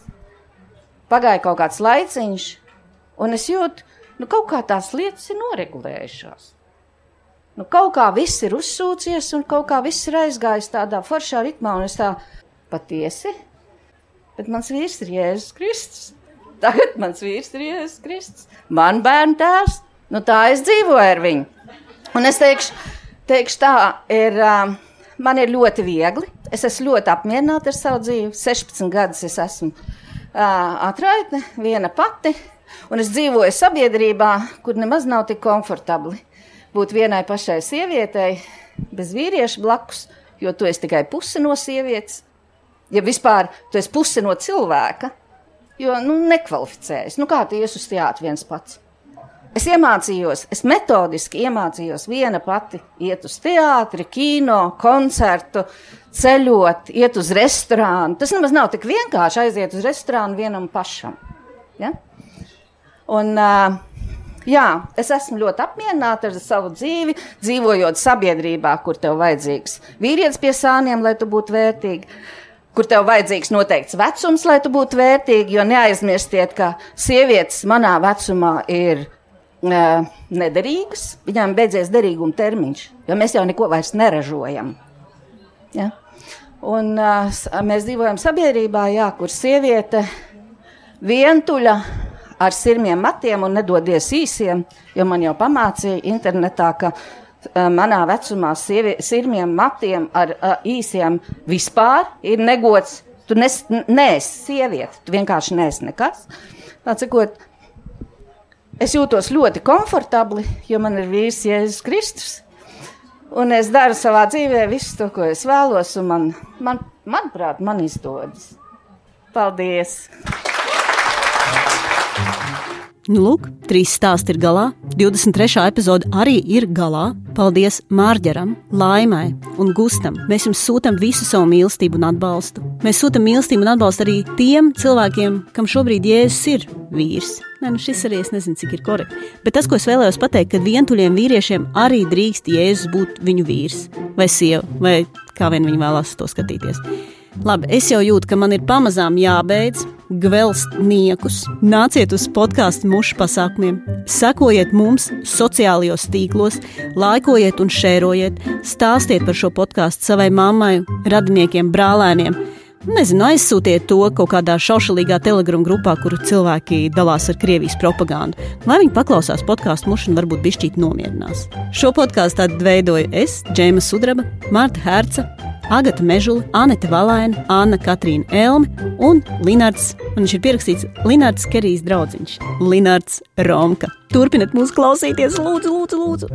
[1.12, 2.48] pagāja kaut kāds laiciņš,
[3.22, 3.86] un es jūtu,
[4.20, 6.54] nu kaut kā tās lietas ir noregulējušās.
[7.54, 11.76] Nu, kaut kā viss ir uzsūcies, un kaut kā viss ir aizgājis tādā foršā ritmā,
[11.78, 12.16] un es tā
[12.72, 13.30] patiesi.
[14.34, 16.08] Bet mans vīrs ir Jēzus Kristus.
[16.64, 18.48] Tagad mans vīrs ir Jēzus Kristus.
[18.66, 19.78] Man bērnu tēvs,
[20.10, 21.46] nu tā es dzīvoju ar viņu.
[22.18, 22.74] Un es teikšu,
[23.30, 23.76] teikšu tā,
[24.10, 24.40] ir,
[25.18, 26.28] man ir ļoti viegli.
[26.52, 28.32] Es esmu ļoti apmierināta ar savu dzīvi.
[28.34, 29.72] 16 gadus es esmu
[30.34, 32.34] atraitne, viena pati.
[32.90, 34.30] Un es dzīvoju sabiedrībā,
[34.64, 36.18] kur nemaz nav tik komfortabli
[36.74, 38.40] būt vienai pašai sievietei,
[38.90, 40.08] bez vīrieša blakus,
[40.42, 42.22] jo tu esi tikai puse no sievietes.
[42.90, 45.10] Ja vispār tu esi puse no cilvēka,
[45.80, 47.18] jo nu, nekvalificējas.
[47.18, 48.80] Nu, kā tu ies uz teātru viens pats?
[49.54, 55.62] Es iemācījos, es metodiski iemācījos viena pati iet uz teātri, kino, koncertu,
[56.14, 58.18] ceļot, iet uz restorānu.
[58.18, 61.14] Tas nemaz nav tik vienkārši aiziet uz restorānu vienam pašam.
[61.78, 61.92] Ja?
[63.14, 63.82] Un, uh,
[64.44, 70.52] Jā, es esmu ļoti apmierināta ar savu dzīvi, dzīvojot sabiedrībā, kur tev vajadzīgs vīrietis pie
[70.52, 72.18] sāniem, lai tu būtu vērtīgi.
[72.76, 78.58] Kur tev vajadzīgs noteikts vecums, lai tu būtu vērtīgi, jo neaizmirstiet, ka sievietes manā vecumā
[78.68, 79.06] ir
[79.64, 84.74] nederīgas, viņām beidzies derīguma termiņš, jo mēs jau neko vairs neražojam.
[85.76, 85.90] Ja?
[86.64, 90.04] Un, mēs dzīvojam sabiedrībā, jā, kur sieviete
[91.04, 91.74] vientuļa
[92.40, 94.64] ar sirmiem matiem un nedodies īsiem,
[94.96, 96.92] jo man jau pamācīja internetā, ka
[97.52, 103.02] manā vecumā sievi, sirmiem matiem ar uh, īsiem vispār ir negods.
[103.28, 106.26] Tu nes, neesi sieviete, tu vienkārši neesi nekas.
[106.84, 107.38] Tā cikot,
[108.82, 112.32] es jūtos ļoti komfortabli, jo man ir vīrs Jēzus Kristus.
[113.34, 116.26] Un es daru savā dzīvē visu to, ko es vēlos, un man,
[116.62, 118.52] man, manuprāt, man izdodas.
[119.34, 120.04] Paldies!
[123.04, 124.70] Nu, lūk, trīs stāsti ir galā.
[124.96, 125.58] 23.
[125.66, 127.10] epizode arī ir galā.
[127.36, 130.16] Paldies Mārģeram, Laimai un Gustam.
[130.30, 132.64] Mēs jums sūtām visu savu mīlestību un atbalstu.
[132.86, 137.34] Mēs sūtām mīlestību un atbalstu arī tiem cilvēkiem, kam šobrīd Jēzus ir vīrs.
[137.64, 139.16] Nē, nu šis arī es nezinu, cik ir korekti.
[139.40, 143.78] Bet tas, ko es vēlējos pateikt, ka vientuļiem vīriešiem arī drīkst Jēzus būt viņu vīrs
[144.18, 144.98] vai sieva, vai
[145.38, 146.82] kā vien viņi vēlās to skatīties.
[147.40, 149.86] Labi, es jau jūtu, ka man ir pamazām jābeidz.
[150.20, 153.78] Gvelst niekus, nāciet uz podkāstu mušu pasākumiem,
[154.12, 156.60] sekojiet mums sociālajos tīklos,
[157.00, 162.36] laikojiet un šērojiet, stāstiet par šo podkāstu savai mammai, radiniekiem, brālēniem.
[162.84, 168.36] Nezinu, aizsūtiet to kaut kādā šaušalīgā telegramu grupā, kur cilvēki dalās ar Krievijas propagandu.
[168.68, 171.46] Lai viņi paklausās podkāstu mušu un varbūt bišķīt nomierinās.
[171.72, 175.24] Šo podkāstu veidoju es, Džēma Sudraba, Marta Herca,
[175.72, 178.68] Agata Mežula, Anita Valaina, Anna Katrīna Elme
[179.00, 179.94] un Linards.
[180.12, 183.88] Un viņš ir pierakstīts Linards Kerijs draudziņš, Linards Romka.
[184.12, 186.28] Turpiniet mūs klausīties, lūdzu, lūdzu, lūdzu!